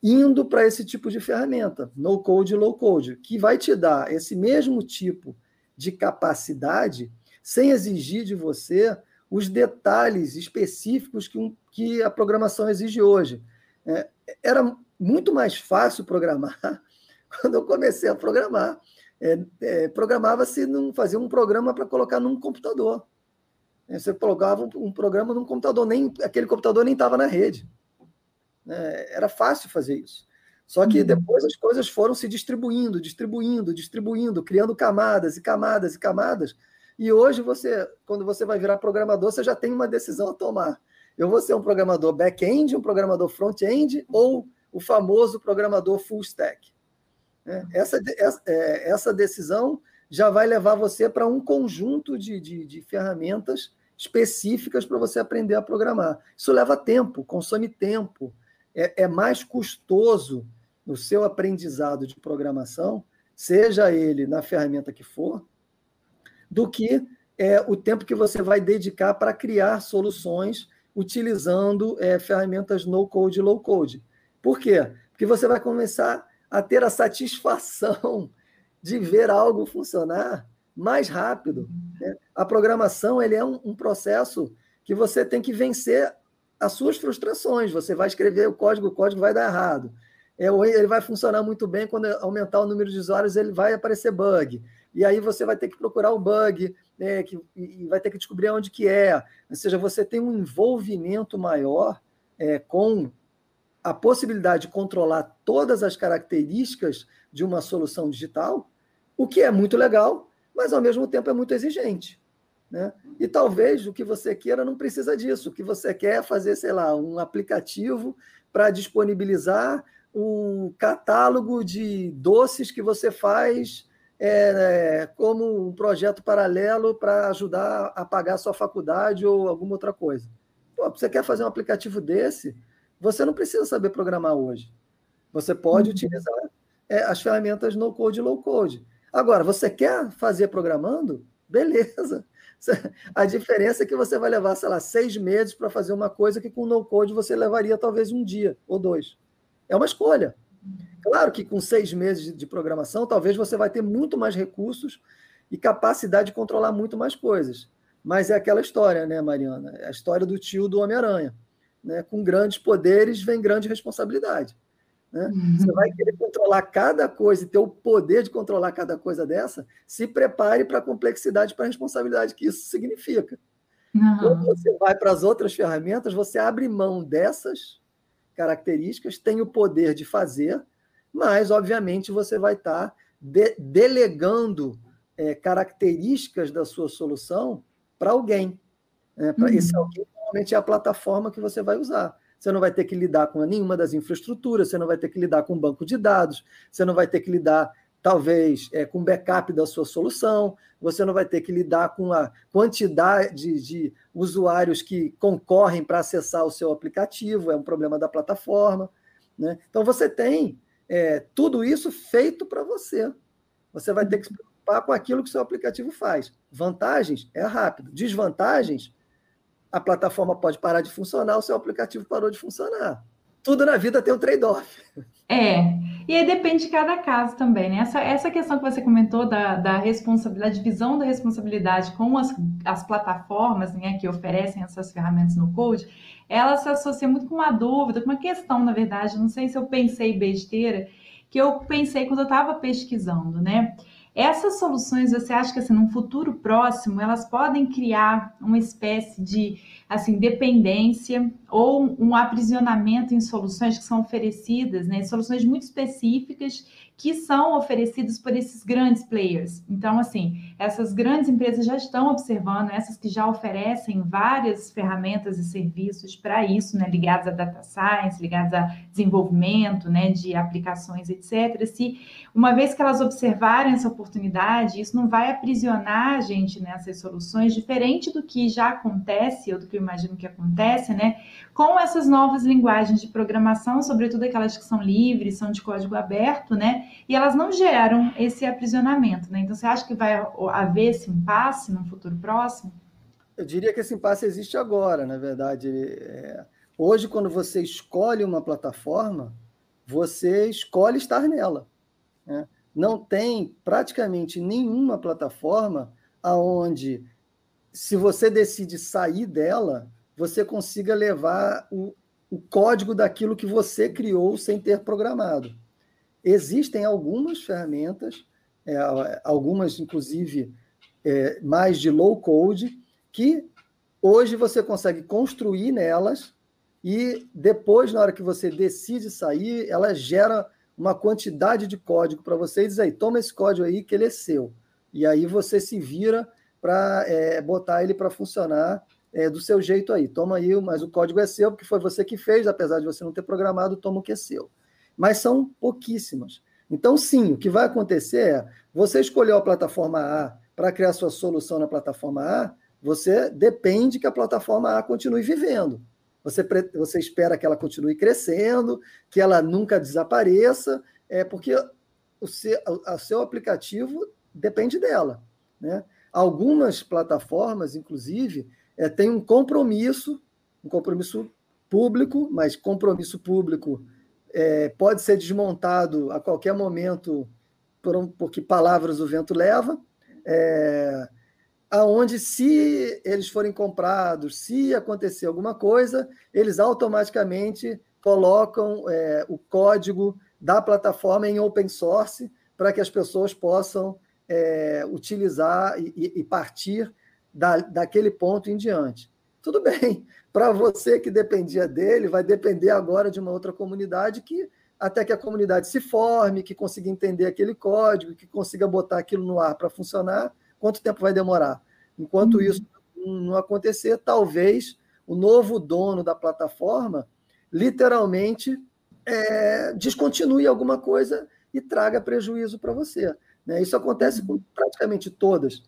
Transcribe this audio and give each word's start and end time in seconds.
indo 0.03 0.45
para 0.45 0.65
esse 0.65 0.85
tipo 0.85 1.11
de 1.11 1.19
ferramenta, 1.19 1.91
no 1.97 2.23
code 2.23 2.55
low 2.55 2.75
code, 2.75 3.17
que 3.17 3.39
vai 3.39 3.59
te 3.59 3.75
dar 3.75 4.13
esse 4.13 4.37
mesmo 4.37 4.83
tipo 4.83 5.37
de 5.77 5.91
capacidade 5.91 7.11
sem 7.43 7.71
exigir 7.71 8.25
de 8.25 8.35
você 8.35 8.97
os 9.31 9.49
detalhes 9.49 10.37
específicos 10.37 11.27
que, 11.27 11.39
um, 11.39 11.57
que 11.73 12.03
a 12.03 12.11
programação 12.11 12.69
exige 12.69 13.03
hoje. 13.03 13.43
É, 13.85 14.09
era 14.43 14.77
muito 14.99 15.33
mais 15.33 15.57
fácil 15.59 16.05
programar 16.05 16.59
quando 17.41 17.55
eu 17.55 17.65
comecei 17.65 18.09
a 18.09 18.15
programar. 18.15 18.81
É, 19.21 19.39
é, 19.61 19.89
Programava-se, 19.89 20.67
fazia 20.95 21.19
um 21.19 21.29
programa 21.29 21.75
para 21.75 21.87
colocar 21.87 22.21
num 22.21 22.39
computador. 22.39 23.07
É, 23.89 23.99
você 23.99 24.13
colocava 24.13 24.65
um, 24.65 24.71
um, 24.87 24.93
programa 24.93 25.33
num 25.33 25.45
computador, 25.45 25.87
nem 25.87 26.13
aquele 26.23 26.47
computador 26.47 26.85
nem 26.85 26.93
estava 26.93 27.17
na 27.17 27.27
rede. 27.27 27.69
É, 28.69 29.17
era 29.17 29.29
fácil 29.29 29.71
fazer 29.71 29.97
isso. 29.97 30.27
Só 30.67 30.85
que 30.87 31.01
uhum. 31.01 31.07
depois 31.07 31.45
as 31.45 31.55
coisas 31.55 31.89
foram 31.89 32.15
se 32.15 32.27
distribuindo, 32.27 33.01
distribuindo, 33.01 33.73
distribuindo, 33.73 34.43
criando 34.43 34.75
camadas 34.75 35.37
e 35.37 35.41
camadas 35.41 35.95
e 35.95 35.99
camadas. 35.99 36.57
E 36.99 37.13
hoje 37.13 37.41
você, 37.41 37.89
quando 38.05 38.25
você 38.25 38.45
vai 38.45 38.59
virar 38.59 38.79
programador, 38.79 39.31
você 39.31 39.45
já 39.45 39.55
tem 39.55 39.73
uma 39.73 39.87
decisão 39.87 40.31
a 40.31 40.35
tomar. 40.35 40.81
Eu 41.17 41.31
vou 41.31 41.41
ser 41.41 41.55
um 41.55 41.63
programador 41.63 42.13
back-end, 42.13 42.75
um 42.75 42.81
programador 42.83 43.29
front-end 43.29 44.05
ou 44.09 44.49
o 44.77 44.81
famoso 44.81 45.41
programador 45.41 45.99
full 45.99 46.21
stack. 46.21 46.71
É, 47.47 47.65
essa, 47.73 47.99
é, 48.47 48.91
essa 48.91 49.15
decisão 49.15 49.81
já 50.11 50.29
vai 50.29 50.47
levar 50.47 50.75
você 50.75 51.09
para 51.09 51.27
um 51.27 51.41
conjunto 51.41 52.19
de, 52.19 52.39
de, 52.39 52.67
de 52.67 52.83
ferramentas 52.83 53.75
específicas 53.97 54.85
para 54.85 54.99
você 54.99 55.19
aprender 55.19 55.55
a 55.55 55.63
programar. 55.63 56.19
Isso 56.37 56.53
leva 56.53 56.77
tempo, 56.77 57.25
consome 57.25 57.71
tempo, 57.71 58.35
é, 58.75 59.05
é 59.05 59.09
mais 59.09 59.43
custoso 59.43 60.47
no 60.85 60.95
seu 60.95 61.25
aprendizado 61.25 62.07
de 62.07 62.15
programação, 62.21 63.03
seja 63.35 63.91
ele 63.91 64.27
na 64.27 64.43
ferramenta 64.43 64.93
que 64.93 65.03
for, 65.03 65.43
do 66.51 66.69
que 66.69 67.03
é, 67.39 67.63
o 67.63 67.77
tempo 67.77 68.05
que 68.05 68.15
você 68.15 68.43
vai 68.43 68.61
dedicar 68.61 69.15
para 69.15 69.33
criar 69.33 69.81
soluções 69.81 70.69
utilizando 70.95 71.97
é, 71.99 72.19
ferramentas 72.19 72.85
no-code 72.85 73.39
e 73.39 73.43
low-code. 73.43 74.05
Por 74.47 74.61
quê? 74.61 74.93
Porque 75.11 75.27
você 75.27 75.49
vai 75.49 75.59
começar 75.59 76.25
a 76.49 76.63
ter 76.63 76.85
a 76.85 76.89
satisfação 76.89 78.31
de 78.81 78.97
ver 78.97 79.29
algo 79.29 79.67
funcionar 79.67 80.47
mais 80.77 81.09
rápido. 81.09 81.69
Né? 82.01 82.17
A 82.33 82.45
programação 82.45 83.21
ele 83.21 83.35
é 83.35 83.45
um, 83.45 83.59
um, 83.65 83.75
processo 83.75 84.55
que 84.85 84.95
você 84.95 85.25
tem 85.25 85.43
que 85.43 85.53
vencer 85.53 86.15
as 86.61 86.75
suas 86.75 86.97
frustrações. 86.97 87.73
Você 87.73 87.93
vai 87.93 88.07
escrever 88.07 88.47
o 88.47 88.53
código, 88.53 88.87
o 88.87 88.93
código 88.93 89.21
vai 89.21 89.35
dar 89.35 89.49
errado. 89.49 89.93
É, 90.39 90.47
ele 90.47 90.87
vai 90.87 91.01
funcionar 91.01 91.43
muito 91.43 91.67
bem 91.67 91.89
quando 91.89 92.07
aumentar 92.21 92.61
o 92.61 92.69
número 92.69 92.89
de 92.89 93.01
usuários, 93.01 93.35
ele 93.35 93.51
vai 93.51 93.73
aparecer 93.73 94.13
bug. 94.13 94.63
E 94.95 95.05
aí 95.05 95.19
você 95.19 95.45
vai 95.45 95.57
ter 95.57 95.67
que 95.67 95.77
procurar 95.77 96.13
o 96.13 96.21
bug, 96.21 96.73
né, 96.97 97.25
que, 97.25 97.37
e 97.57 97.85
vai 97.89 97.99
ter 97.99 98.13
que 98.13 98.19
descobrir 98.19 98.51
onde 98.51 98.71
que 98.71 98.87
é. 98.87 99.25
Ou 99.51 99.57
seja, 99.57 99.77
você 99.77 100.05
tem 100.05 100.21
um 100.21 100.33
envolvimento 100.33 101.37
maior 101.37 102.01
é, 102.39 102.61
com 102.61 103.11
a 103.87 103.95
possibilidade 103.95 104.63
de 104.67 104.73
controlar 104.73 105.23
todas 105.45 105.81
as 105.85 105.97
características 105.97 107.07
de 107.33 107.45
uma 107.45 107.61
solução 107.61 108.11
digital, 108.11 108.69
o 109.17 109.29
que 109.29 109.41
é 109.41 109.49
muito 109.49 109.77
legal, 109.77 110.29
mas 110.53 110.73
ao 110.73 110.81
mesmo 110.81 111.07
tempo 111.07 111.31
é 111.31 111.33
muito 111.33 111.55
exigente. 111.55 112.21
Né? 112.69 112.93
E 113.21 113.29
talvez 113.29 113.87
o 113.87 113.93
que 113.93 114.03
você 114.03 114.35
queira 114.35 114.65
não 114.65 114.77
precisa 114.77 115.17
disso. 115.17 115.51
O 115.51 115.53
que 115.53 115.63
você 115.63 115.95
quer 115.95 116.17
é 116.17 116.23
fazer, 116.23 116.57
sei 116.57 116.73
lá, 116.73 116.97
um 116.97 117.21
aplicativo 117.21 118.17
para 118.53 118.71
disponibilizar 118.71 119.85
o 120.13 120.75
catálogo 120.77 121.63
de 121.63 122.11
doces 122.11 122.73
que 122.73 122.83
você 122.83 123.13
faz 123.13 123.89
é, 124.19 125.09
como 125.15 125.69
um 125.69 125.73
projeto 125.73 126.25
paralelo 126.25 126.93
para 126.93 127.29
ajudar 127.29 127.93
a 127.95 128.05
pagar 128.05 128.37
sua 128.39 128.53
faculdade 128.53 129.25
ou 129.25 129.47
alguma 129.47 129.75
outra 129.75 129.93
coisa. 129.93 130.29
Pô, 130.75 130.91
você 130.91 131.09
quer 131.09 131.23
fazer 131.23 131.45
um 131.45 131.49
aplicativo 131.49 132.01
desse? 132.01 132.57
Você 133.01 133.25
não 133.25 133.35
precisa 133.35 133.65
saber 133.65 133.91
programar 133.91 134.35
hoje. 134.35 134.73
Você 135.33 135.55
pode 135.55 135.91
uhum. 135.91 135.95
utilizar 135.95 136.35
é, 136.89 137.03
as 137.03 137.21
ferramentas 137.21 137.75
no 137.77 137.93
code 137.93 138.21
e 138.21 138.23
low 138.23 138.43
code. 138.43 138.85
Agora, 139.13 139.45
você 139.45 139.69
quer 139.69 140.11
fazer 140.11 140.49
programando? 140.49 141.25
Beleza. 141.49 142.25
A 143.15 143.25
diferença 143.25 143.83
é 143.83 143.87
que 143.87 143.97
você 143.97 144.19
vai 144.19 144.31
levar, 144.31 144.55
sei 144.55 144.69
lá, 144.69 144.81
seis 144.81 145.17
meses 145.17 145.55
para 145.55 145.71
fazer 145.71 145.93
uma 145.93 146.11
coisa 146.11 146.41
que 146.41 146.51
com 146.51 146.67
no 146.67 146.85
code 146.85 147.13
você 147.13 147.37
levaria 147.37 147.79
talvez 147.79 148.11
um 148.11 148.25
dia 148.25 148.57
ou 148.67 148.79
dois. 148.79 149.17
É 149.69 149.77
uma 149.77 149.87
escolha. 149.87 150.35
Claro 151.03 151.31
que 151.31 151.45
com 151.45 151.61
seis 151.61 151.93
meses 151.93 152.35
de 152.37 152.47
programação, 152.47 153.07
talvez 153.07 153.37
você 153.37 153.57
vai 153.57 153.71
ter 153.71 153.83
muito 153.83 154.19
mais 154.19 154.35
recursos 154.35 155.01
e 155.51 155.57
capacidade 155.57 156.29
de 156.29 156.35
controlar 156.35 156.73
muito 156.73 156.97
mais 156.97 157.15
coisas. 157.15 157.69
Mas 158.03 158.31
é 158.31 158.35
aquela 158.35 158.61
história, 158.61 159.07
né, 159.07 159.21
Mariana? 159.21 159.71
É 159.79 159.87
a 159.87 159.91
história 159.91 160.27
do 160.27 160.39
tio 160.39 160.69
do 160.69 160.81
Homem-Aranha. 160.81 161.35
Né? 161.83 162.03
Com 162.03 162.23
grandes 162.23 162.59
poderes 162.59 163.23
vem 163.23 163.41
grande 163.41 163.69
responsabilidade. 163.69 164.57
Né? 165.13 165.27
Uhum. 165.29 165.59
Você 165.59 165.73
vai 165.73 165.91
querer 165.93 166.17
controlar 166.17 166.63
cada 166.63 167.09
coisa 167.09 167.45
e 167.45 167.47
ter 167.47 167.59
o 167.59 167.69
poder 167.69 168.23
de 168.23 168.31
controlar 168.31 168.73
cada 168.73 168.99
coisa 168.99 169.27
dessa, 169.27 169.67
se 169.87 170.07
prepare 170.07 170.65
para 170.65 170.79
a 170.79 170.83
complexidade, 170.83 171.55
para 171.55 171.65
a 171.65 171.69
responsabilidade 171.69 172.35
que 172.35 172.47
isso 172.47 172.69
significa. 172.69 173.39
Uhum. 173.95 174.19
Quando 174.19 174.45
você 174.45 174.77
vai 174.79 174.95
para 174.95 175.11
as 175.11 175.23
outras 175.23 175.55
ferramentas, 175.55 176.13
você 176.13 176.39
abre 176.39 176.69
mão 176.69 177.03
dessas 177.03 177.81
características, 178.35 179.19
tem 179.19 179.41
o 179.41 179.47
poder 179.47 179.95
de 179.95 180.05
fazer, 180.05 180.63
mas, 181.13 181.51
obviamente, 181.51 182.13
você 182.13 182.39
vai 182.39 182.53
estar 182.53 182.89
tá 182.89 182.95
de 183.19 183.57
delegando 183.59 184.79
é, 185.17 185.35
características 185.35 186.51
da 186.51 186.65
sua 186.65 186.89
solução 186.89 187.65
para 187.99 188.11
alguém. 188.11 188.61
Né? 189.17 189.33
Pra, 189.33 189.47
uhum. 189.47 189.55
Esse 189.55 189.75
alguém 189.75 190.07
normalmente 190.27 190.55
é 190.55 190.59
a 190.59 190.63
plataforma 190.63 191.31
que 191.31 191.41
você 191.41 191.63
vai 191.63 191.77
usar. 191.77 192.17
Você 192.39 192.53
não 192.53 192.61
vai 192.61 192.73
ter 192.73 192.85
que 192.85 192.95
lidar 192.95 193.29
com 193.29 193.45
nenhuma 193.45 193.77
das 193.77 193.95
infraestruturas, 193.95 194.69
você 194.69 194.79
não 194.79 194.87
vai 194.87 194.99
ter 194.99 195.09
que 195.09 195.19
lidar 195.19 195.45
com 195.45 195.59
banco 195.59 195.87
de 195.87 195.97
dados, 195.97 196.45
você 196.71 196.85
não 196.85 196.95
vai 196.95 197.07
ter 197.07 197.21
que 197.21 197.31
lidar 197.31 197.73
talvez 198.03 198.69
é, 198.73 198.85
com 198.85 199.03
backup 199.03 199.53
da 199.53 199.67
sua 199.67 199.85
solução, 199.85 200.57
você 200.81 201.05
não 201.05 201.15
vai 201.15 201.25
ter 201.25 201.41
que 201.41 201.51
lidar 201.51 201.97
com 201.97 202.13
a 202.13 202.31
quantidade 202.53 203.61
de 203.61 203.93
usuários 204.15 204.83
que 204.83 205.11
concorrem 205.19 205.83
para 205.83 206.01
acessar 206.01 206.45
o 206.45 206.51
seu 206.51 206.71
aplicativo, 206.71 207.51
é 207.51 207.57
um 207.57 207.63
problema 207.63 207.99
da 207.99 208.09
plataforma. 208.09 208.91
Né? 209.39 209.59
Então, 209.69 209.83
você 209.83 210.09
tem 210.09 210.61
é, 210.89 211.25
tudo 211.35 211.65
isso 211.65 211.91
feito 211.91 212.47
para 212.47 212.63
você. 212.63 213.13
Você 213.73 213.93
vai 213.93 214.07
ter 214.07 214.19
que 214.19 214.27
se 214.27 214.35
preocupar 214.35 214.83
com 214.83 214.93
aquilo 214.93 215.25
que 215.25 215.31
seu 215.31 215.41
aplicativo 215.41 215.91
faz. 215.91 216.33
Vantagens 216.51 217.29
é 217.35 217.43
rápido. 217.43 217.91
Desvantagens, 217.91 218.95
a 219.71 219.81
plataforma 219.81 220.37
pode 220.37 220.59
parar 220.59 220.81
de 220.81 220.91
funcionar, 220.91 221.37
o 221.37 221.43
seu 221.43 221.57
aplicativo 221.57 222.05
parou 222.05 222.31
de 222.31 222.39
funcionar. 222.39 223.05
Tudo 223.43 223.65
na 223.65 223.77
vida 223.77 224.03
tem 224.03 224.13
um 224.13 224.19
trade-off. 224.19 224.83
É, 225.29 225.79
e 226.09 226.15
aí 226.15 226.25
depende 226.25 226.65
de 226.65 226.71
cada 226.71 226.99
caso 226.99 227.37
também, 227.37 227.69
né? 227.69 227.79
Essa, 227.79 228.01
essa 228.01 228.31
questão 228.31 228.59
que 228.59 228.71
você 228.71 228.81
comentou 228.81 229.29
da, 229.29 229.57
da 229.57 229.77
responsabilidade, 229.79 230.57
divisão 230.57 230.99
da 230.99 231.05
responsabilidade 231.05 231.93
com 231.93 232.17
as, 232.17 232.35
as 232.65 232.87
plataformas 232.87 233.75
né, 233.75 233.99
que 233.99 234.09
oferecem 234.09 234.63
essas 234.63 234.93
ferramentas 234.93 235.37
no 235.37 235.53
Code, 235.53 235.89
ela 236.29 236.57
se 236.57 236.69
associa 236.69 237.09
muito 237.09 237.27
com 237.27 237.37
uma 237.37 237.51
dúvida, 237.51 238.01
com 238.01 238.11
uma 238.11 238.19
questão, 238.19 238.65
na 238.65 238.73
verdade, 238.73 239.19
não 239.19 239.29
sei 239.29 239.49
se 239.49 239.59
eu 239.59 239.67
pensei 239.67 240.17
besteira, 240.17 240.89
que 241.29 241.41
eu 241.41 241.61
pensei 241.61 242.07
quando 242.07 242.21
eu 242.21 242.25
estava 242.25 242.55
pesquisando, 242.55 243.41
né? 243.41 243.77
Essas 244.17 244.59
soluções, 244.59 245.13
você 245.13 245.31
acha 245.31 245.53
que 245.53 245.59
assim, 245.59 245.75
num 245.75 245.91
futuro 245.91 246.33
próximo, 246.33 247.03
elas 247.03 247.29
podem 247.29 247.67
criar 247.67 248.35
uma 248.41 248.57
espécie 248.57 249.23
de 249.23 249.61
assim 249.89 250.19
dependência 250.19 251.33
ou 251.49 251.95
um 251.99 252.15
aprisionamento 252.15 253.15
em 253.15 253.21
soluções 253.21 253.79
que 253.79 253.85
são 253.85 254.01
oferecidas, 254.01 254.89
né? 254.89 255.05
Soluções 255.05 255.45
muito 255.45 255.63
específicas 255.63 256.67
que 256.97 257.13
são 257.13 257.57
oferecidos 257.59 258.19
por 258.19 258.35
esses 258.35 258.65
grandes 258.65 259.05
players. 259.05 259.63
Então, 259.69 259.99
assim, 259.99 260.55
essas 260.59 260.95
grandes 260.95 261.29
empresas 261.29 261.67
já 261.67 261.77
estão 261.77 262.11
observando, 262.11 262.71
essas 262.71 262.97
que 262.97 263.09
já 263.09 263.27
oferecem 263.27 264.01
várias 264.01 264.71
ferramentas 264.71 265.39
e 265.39 265.45
serviços 265.45 266.17
para 266.17 266.47
isso, 266.47 266.77
né, 266.79 266.89
ligados 266.89 267.29
a 267.29 267.33
data 267.33 267.63
science, 267.63 268.21
ligados 268.21 268.55
a 268.55 268.75
desenvolvimento, 268.91 269.91
né, 269.91 270.11
de 270.11 270.35
aplicações, 270.35 271.11
etc. 271.11 271.67
Se 271.67 272.01
uma 272.35 272.55
vez 272.55 272.73
que 272.73 272.81
elas 272.81 273.03
observarem 273.03 273.75
essa 273.75 273.89
oportunidade, 273.89 274.81
isso 274.81 274.97
não 274.97 275.07
vai 275.07 275.31
aprisionar 275.31 276.15
a 276.15 276.21
gente 276.23 276.63
nessas 276.63 276.99
soluções, 276.99 277.55
diferente 277.55 278.11
do 278.11 278.23
que 278.23 278.49
já 278.49 278.71
acontece, 278.71 279.53
ou 279.53 279.61
do 279.61 279.67
que 279.67 279.76
eu 279.77 279.83
imagino 279.83 280.17
que 280.17 280.27
acontece, 280.27 280.93
né, 280.93 281.21
com 281.55 281.79
essas 281.79 282.09
novas 282.09 282.45
linguagens 282.45 283.01
de 283.01 283.09
programação, 283.09 283.83
sobretudo 283.83 284.25
aquelas 284.25 284.57
que 284.57 284.65
são 284.65 284.83
livres, 284.83 285.39
são 285.39 285.51
de 285.51 285.63
código 285.63 285.95
aberto, 285.95 286.55
né, 286.55 286.89
e 287.09 287.15
elas 287.15 287.35
não 287.35 287.53
geram 287.53 288.13
esse 288.19 288.45
aprisionamento, 288.45 289.31
né? 289.31 289.41
Então, 289.41 289.55
você 289.55 289.67
acha 289.67 289.87
que 289.87 289.95
vai 289.95 290.27
haver 290.53 290.91
esse 290.91 291.11
impasse 291.11 291.73
no 291.73 291.85
futuro 291.85 292.17
próximo? 292.17 292.73
Eu 293.37 293.45
diria 293.45 293.73
que 293.73 293.81
esse 293.81 293.95
impasse 293.95 294.25
existe 294.25 294.57
agora, 294.57 295.07
na 295.07 295.19
verdade. 295.19 295.69
É... 295.69 296.45
Hoje, 296.79 297.07
quando 297.07 297.29
você 297.29 297.63
escolhe 297.63 298.25
uma 298.25 298.41
plataforma, 298.41 299.35
você 299.87 300.49
escolhe 300.49 300.97
estar 300.97 301.29
nela. 301.29 301.67
Né? 302.25 302.49
Não 302.75 302.99
tem 302.99 303.55
praticamente 303.65 304.41
nenhuma 304.41 304.99
plataforma 304.99 305.93
aonde, 306.23 307.05
se 307.77 307.95
você 307.95 308.31
decide 308.31 308.79
sair 308.79 309.27
dela, 309.27 309.93
você 310.17 310.43
consiga 310.43 310.95
levar 310.95 311.69
o, 311.71 311.95
o 312.31 312.41
código 312.41 312.95
daquilo 312.95 313.37
que 313.37 313.45
você 313.45 313.87
criou 313.87 314.39
sem 314.39 314.59
ter 314.59 314.81
programado. 314.81 315.55
Existem 316.25 316.87
algumas 316.87 317.43
ferramentas, 317.43 318.25
é, 318.65 319.21
algumas, 319.23 319.79
inclusive, 319.79 320.55
é, 321.05 321.39
mais 321.43 321.79
de 321.79 321.91
low 321.91 322.19
code, 322.19 322.83
que 323.13 323.47
hoje 324.01 324.37
você 324.37 324.63
consegue 324.63 325.03
construir 325.03 325.71
nelas 325.71 326.35
e 326.83 327.29
depois, 327.35 327.93
na 327.93 328.01
hora 328.01 328.13
que 328.13 328.23
você 328.23 328.49
decide 328.49 329.11
sair, 329.11 329.69
ela 329.69 329.95
gera 329.95 330.51
uma 330.79 330.95
quantidade 330.95 331.67
de 331.67 331.77
código 331.77 332.23
para 332.23 332.37
você 332.37 332.65
e 332.65 332.69
diz 332.69 332.79
aí, 332.79 332.91
toma 332.91 333.19
esse 333.19 333.35
código 333.35 333.67
aí 333.67 333.85
que 333.85 333.95
ele 333.95 334.07
é 334.07 334.11
seu. 334.11 334.55
E 334.95 335.05
aí 335.05 335.27
você 335.27 335.61
se 335.61 335.79
vira 335.79 336.27
para 336.67 337.05
é, 337.07 337.41
botar 337.41 337.85
ele 337.85 337.95
para 337.95 338.11
funcionar 338.11 338.83
é, 339.13 339.31
do 339.31 339.41
seu 339.41 339.63
jeito 339.63 339.93
aí. 339.93 340.09
Toma 340.09 340.37
aí, 340.37 340.55
mas 340.61 340.83
o 340.83 340.91
código 340.91 341.21
é 341.21 341.27
seu, 341.27 341.51
porque 341.51 341.65
foi 341.65 341.79
você 341.79 342.05
que 342.05 342.17
fez, 342.17 342.47
apesar 342.47 342.81
de 342.81 342.87
você 342.87 343.05
não 343.05 343.13
ter 343.13 343.23
programado, 343.23 343.77
toma 343.77 344.01
o 344.01 344.03
que 344.03 344.13
é 344.13 344.17
seu 344.17 344.51
mas 344.97 345.19
são 345.19 345.51
pouquíssimas. 345.61 346.43
Então, 346.71 346.97
sim, 346.97 347.33
o 347.33 347.37
que 347.37 347.51
vai 347.51 347.67
acontecer 347.67 348.35
é, 348.35 348.49
você 348.73 349.01
escolheu 349.01 349.37
a 349.37 349.43
plataforma 349.43 350.01
A 350.01 350.37
para 350.57 350.73
criar 350.73 350.93
sua 350.95 351.11
solução 351.11 351.59
na 351.59 351.69
plataforma 351.69 352.23
A, 352.23 352.55
você 352.83 353.29
depende 353.31 353.99
que 353.99 354.07
a 354.07 354.13
plataforma 354.13 354.77
A 354.77 354.83
continue 354.83 355.23
vivendo. 355.23 355.81
Você, 356.25 356.45
você 356.75 356.99
espera 356.99 357.39
que 357.39 357.47
ela 357.47 357.57
continue 357.57 357.95
crescendo, 357.95 358.81
que 359.09 359.21
ela 359.21 359.41
nunca 359.43 359.79
desapareça, 359.79 360.83
é 361.09 361.23
porque 361.23 361.55
o 362.21 362.27
seu, 362.27 362.59
o 362.67 362.99
seu 362.99 363.21
aplicativo 363.21 364.05
depende 364.35 364.79
dela. 364.81 365.23
Né? 365.61 365.85
Algumas 366.17 366.83
plataformas, 366.83 367.77
inclusive, 367.77 368.49
é, 368.75 368.89
têm 368.89 369.11
um 369.11 369.21
compromisso, 369.21 370.19
um 370.65 370.69
compromisso 370.71 371.31
público, 371.69 372.31
mas 372.33 372.57
compromisso 372.57 373.19
público 373.19 373.85
é, 374.33 374.71
pode 374.71 375.03
ser 375.03 375.19
desmontado 375.19 376.11
a 376.11 376.19
qualquer 376.19 376.55
momento 376.55 377.29
por 377.83 377.95
um, 377.95 378.09
porque 378.09 378.41
palavras 378.41 378.99
o 378.99 379.07
vento 379.07 379.35
leva, 379.35 379.79
é, 380.25 381.07
aonde 381.71 382.19
se 382.19 382.99
eles 383.05 383.29
forem 383.29 383.53
comprados, 383.53 384.39
se 384.39 384.75
acontecer 384.75 385.27
alguma 385.27 385.55
coisa, 385.55 386.09
eles 386.33 386.59
automaticamente 386.59 387.79
colocam 388.01 388.89
é, 388.89 389.27
o 389.29 389.37
código 389.37 390.19
da 390.41 390.63
plataforma 390.63 391.29
em 391.29 391.39
open 391.39 391.69
source 391.69 392.33
para 392.57 392.73
que 392.73 392.81
as 392.81 392.89
pessoas 392.89 393.35
possam 393.35 393.99
é, 394.29 394.85
utilizar 394.87 395.79
e, 395.79 396.13
e 396.17 396.25
partir 396.25 396.93
da, 397.33 397.59
daquele 397.59 398.11
ponto 398.11 398.51
em 398.51 398.57
diante. 398.57 399.11
Tudo 399.43 399.63
bem, 399.63 400.07
para 400.33 400.53
você 400.53 400.99
que 400.99 401.11
dependia 401.11 401.69
dele, 401.69 402.09
vai 402.09 402.25
depender 402.25 402.71
agora 402.71 403.11
de 403.11 403.21
uma 403.21 403.31
outra 403.31 403.53
comunidade 403.53 404.23
que 404.23 404.51
até 404.79 405.05
que 405.05 405.13
a 405.13 405.17
comunidade 405.17 405.69
se 405.69 405.81
forme, 405.81 406.43
que 406.43 406.55
consiga 406.55 406.91
entender 406.91 407.25
aquele 407.25 407.55
código, 407.55 408.15
que 408.15 408.27
consiga 408.27 408.69
botar 408.69 408.99
aquilo 408.99 409.25
no 409.25 409.41
ar 409.41 409.55
para 409.55 409.71
funcionar, 409.71 410.35
quanto 410.59 410.83
tempo 410.83 411.01
vai 411.01 411.15
demorar? 411.15 411.63
Enquanto 411.99 412.35
uhum. 412.35 412.41
isso 412.43 412.67
não 412.95 413.37
acontecer, 413.37 413.97
talvez 413.97 414.79
o 415.07 415.15
novo 415.15 415.59
dono 415.59 416.03
da 416.03 416.15
plataforma 416.15 417.09
literalmente 417.51 418.59
é, 419.07 419.73
descontinue 419.73 420.47
alguma 420.47 420.79
coisa 420.79 421.27
e 421.55 421.61
traga 421.61 422.01
prejuízo 422.01 422.59
para 422.59 422.73
você. 422.73 423.15
Né? 423.47 423.63
Isso 423.63 423.77
acontece 423.77 424.27
com 424.27 424.41
praticamente 424.55 425.11
todas. 425.11 425.63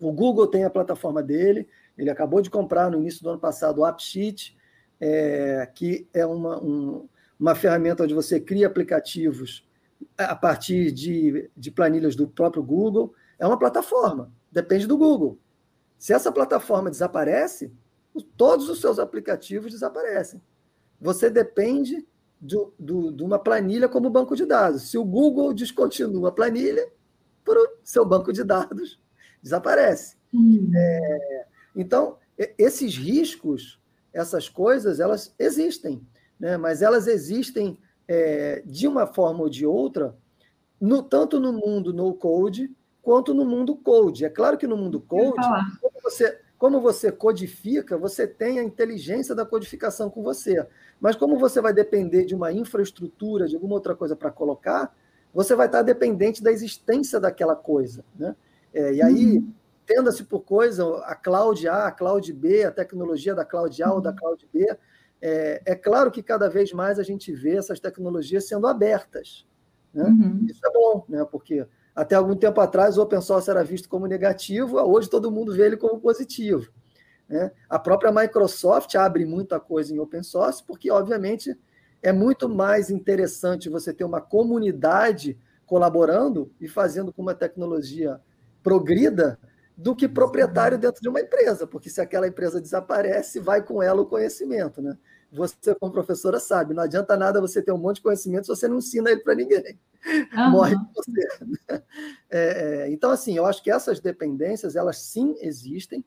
O 0.00 0.10
Google 0.10 0.46
tem 0.46 0.64
a 0.64 0.70
plataforma 0.70 1.22
dele, 1.22 1.68
ele 1.96 2.08
acabou 2.08 2.40
de 2.40 2.48
comprar 2.48 2.90
no 2.90 2.98
início 2.98 3.22
do 3.22 3.30
ano 3.30 3.38
passado 3.38 3.78
o 3.78 3.84
AppSheet, 3.84 4.56
é, 4.98 5.70
que 5.74 6.08
é 6.14 6.24
uma, 6.24 6.62
um, 6.62 7.08
uma 7.38 7.54
ferramenta 7.54 8.04
onde 8.04 8.14
você 8.14 8.40
cria 8.40 8.66
aplicativos 8.66 9.68
a 10.16 10.34
partir 10.34 10.90
de, 10.90 11.50
de 11.54 11.70
planilhas 11.70 12.16
do 12.16 12.26
próprio 12.26 12.62
Google. 12.62 13.14
É 13.38 13.46
uma 13.46 13.58
plataforma, 13.58 14.32
depende 14.50 14.86
do 14.86 14.96
Google. 14.96 15.38
Se 15.98 16.14
essa 16.14 16.32
plataforma 16.32 16.90
desaparece, 16.90 17.70
todos 18.36 18.70
os 18.70 18.80
seus 18.80 18.98
aplicativos 18.98 19.72
desaparecem. 19.72 20.40
Você 20.98 21.28
depende 21.28 22.06
do, 22.40 22.72
do, 22.78 23.12
de 23.12 23.22
uma 23.22 23.38
planilha 23.38 23.88
como 23.88 24.08
banco 24.08 24.34
de 24.34 24.46
dados. 24.46 24.90
Se 24.90 24.96
o 24.96 25.04
Google 25.04 25.52
descontinua 25.52 26.30
a 26.30 26.32
planilha, 26.32 26.90
o 27.58 27.78
seu 27.82 28.04
banco 28.04 28.32
de 28.32 28.44
dados 28.44 29.00
desaparece. 29.42 30.16
Hum. 30.32 30.70
É, 30.74 31.46
então, 31.74 32.16
esses 32.58 32.96
riscos, 32.96 33.80
essas 34.12 34.48
coisas, 34.48 35.00
elas 35.00 35.34
existem, 35.38 36.06
né? 36.38 36.56
mas 36.56 36.82
elas 36.82 37.06
existem 37.06 37.78
é, 38.08 38.62
de 38.64 38.88
uma 38.88 39.06
forma 39.06 39.42
ou 39.42 39.48
de 39.48 39.66
outra, 39.66 40.16
no, 40.80 41.02
tanto 41.02 41.38
no 41.38 41.52
mundo 41.52 41.92
no 41.92 42.14
code 42.14 42.74
quanto 43.02 43.34
no 43.34 43.44
mundo 43.44 43.76
code. 43.76 44.24
É 44.24 44.30
claro 44.30 44.56
que 44.56 44.66
no 44.66 44.76
mundo 44.76 45.00
code, 45.00 45.46
como 45.80 46.00
você, 46.02 46.40
como 46.58 46.80
você 46.80 47.12
codifica, 47.12 47.96
você 47.98 48.26
tem 48.26 48.58
a 48.58 48.64
inteligência 48.64 49.34
da 49.34 49.44
codificação 49.44 50.10
com 50.10 50.22
você. 50.22 50.66
Mas 51.00 51.16
como 51.16 51.38
você 51.38 51.60
vai 51.60 51.72
depender 51.72 52.24
de 52.24 52.34
uma 52.34 52.52
infraestrutura, 52.52 53.46
de 53.46 53.54
alguma 53.54 53.74
outra 53.74 53.94
coisa 53.94 54.16
para 54.16 54.30
colocar, 54.30 54.94
você 55.32 55.54
vai 55.54 55.66
estar 55.66 55.82
dependente 55.82 56.42
da 56.42 56.50
existência 56.50 57.20
daquela 57.20 57.56
coisa. 57.56 58.04
Né? 58.18 58.34
É, 58.72 58.94
e 58.94 59.02
aí, 59.02 59.36
uhum 59.38 59.52
entenda-se 59.90 60.22
por 60.24 60.40
coisa, 60.40 60.98
a 61.04 61.16
cloud 61.16 61.66
A, 61.68 61.86
a 61.86 61.90
cloud 61.90 62.32
B, 62.32 62.64
a 62.64 62.70
tecnologia 62.70 63.34
da 63.34 63.44
cloud 63.44 63.82
A 63.82 63.92
ou 63.92 64.00
da 64.00 64.10
uhum. 64.10 64.16
cloud 64.16 64.48
B. 64.52 64.76
É, 65.20 65.62
é 65.66 65.74
claro 65.74 66.10
que 66.10 66.22
cada 66.22 66.48
vez 66.48 66.72
mais 66.72 66.98
a 66.98 67.02
gente 67.02 67.32
vê 67.32 67.56
essas 67.56 67.80
tecnologias 67.80 68.46
sendo 68.46 68.66
abertas. 68.66 69.46
Né? 69.92 70.04
Uhum. 70.04 70.46
Isso 70.48 70.60
é 70.64 70.72
bom, 70.72 71.04
né? 71.08 71.26
porque 71.30 71.66
até 71.94 72.14
algum 72.14 72.36
tempo 72.36 72.60
atrás 72.60 72.96
o 72.96 73.02
open 73.02 73.20
source 73.20 73.50
era 73.50 73.64
visto 73.64 73.88
como 73.88 74.06
negativo, 74.06 74.78
hoje 74.78 75.10
todo 75.10 75.30
mundo 75.30 75.52
vê 75.52 75.66
ele 75.66 75.76
como 75.76 76.00
positivo. 76.00 76.70
Né? 77.28 77.50
A 77.68 77.78
própria 77.78 78.12
Microsoft 78.12 78.94
abre 78.94 79.26
muita 79.26 79.58
coisa 79.58 79.92
em 79.92 79.98
open 79.98 80.22
source, 80.22 80.62
porque, 80.64 80.90
obviamente, 80.90 81.58
é 82.02 82.12
muito 82.12 82.48
mais 82.48 82.90
interessante 82.90 83.68
você 83.68 83.92
ter 83.92 84.04
uma 84.04 84.20
comunidade 84.20 85.38
colaborando 85.66 86.52
e 86.60 86.66
fazendo 86.66 87.12
com 87.12 87.22
uma 87.22 87.34
tecnologia 87.34 88.20
progrida 88.62 89.38
do 89.76 89.96
que 89.96 90.08
proprietário 90.08 90.76
dentro 90.76 91.00
de 91.00 91.08
uma 91.08 91.20
empresa, 91.20 91.66
porque 91.66 91.88
se 91.88 92.00
aquela 92.00 92.28
empresa 92.28 92.60
desaparece, 92.60 93.40
vai 93.40 93.62
com 93.62 93.82
ela 93.82 94.02
o 94.02 94.06
conhecimento. 94.06 94.82
Né? 94.82 94.96
Você, 95.32 95.74
como 95.76 95.92
professora, 95.92 96.38
sabe, 96.38 96.74
não 96.74 96.82
adianta 96.82 97.16
nada 97.16 97.40
você 97.40 97.62
ter 97.62 97.72
um 97.72 97.78
monte 97.78 97.96
de 97.96 98.02
conhecimento 98.02 98.44
se 98.44 98.48
você 98.48 98.68
não 98.68 98.78
ensina 98.78 99.10
ele 99.10 99.22
para 99.22 99.34
ninguém. 99.34 99.78
Uhum. 100.36 100.50
Morre 100.50 100.76
você. 100.94 101.44
Né? 101.44 101.82
É, 102.28 102.84
é, 102.84 102.90
então, 102.90 103.10
assim, 103.10 103.36
eu 103.36 103.46
acho 103.46 103.62
que 103.62 103.70
essas 103.70 104.00
dependências, 104.00 104.76
elas 104.76 104.98
sim 104.98 105.34
existem, 105.40 106.04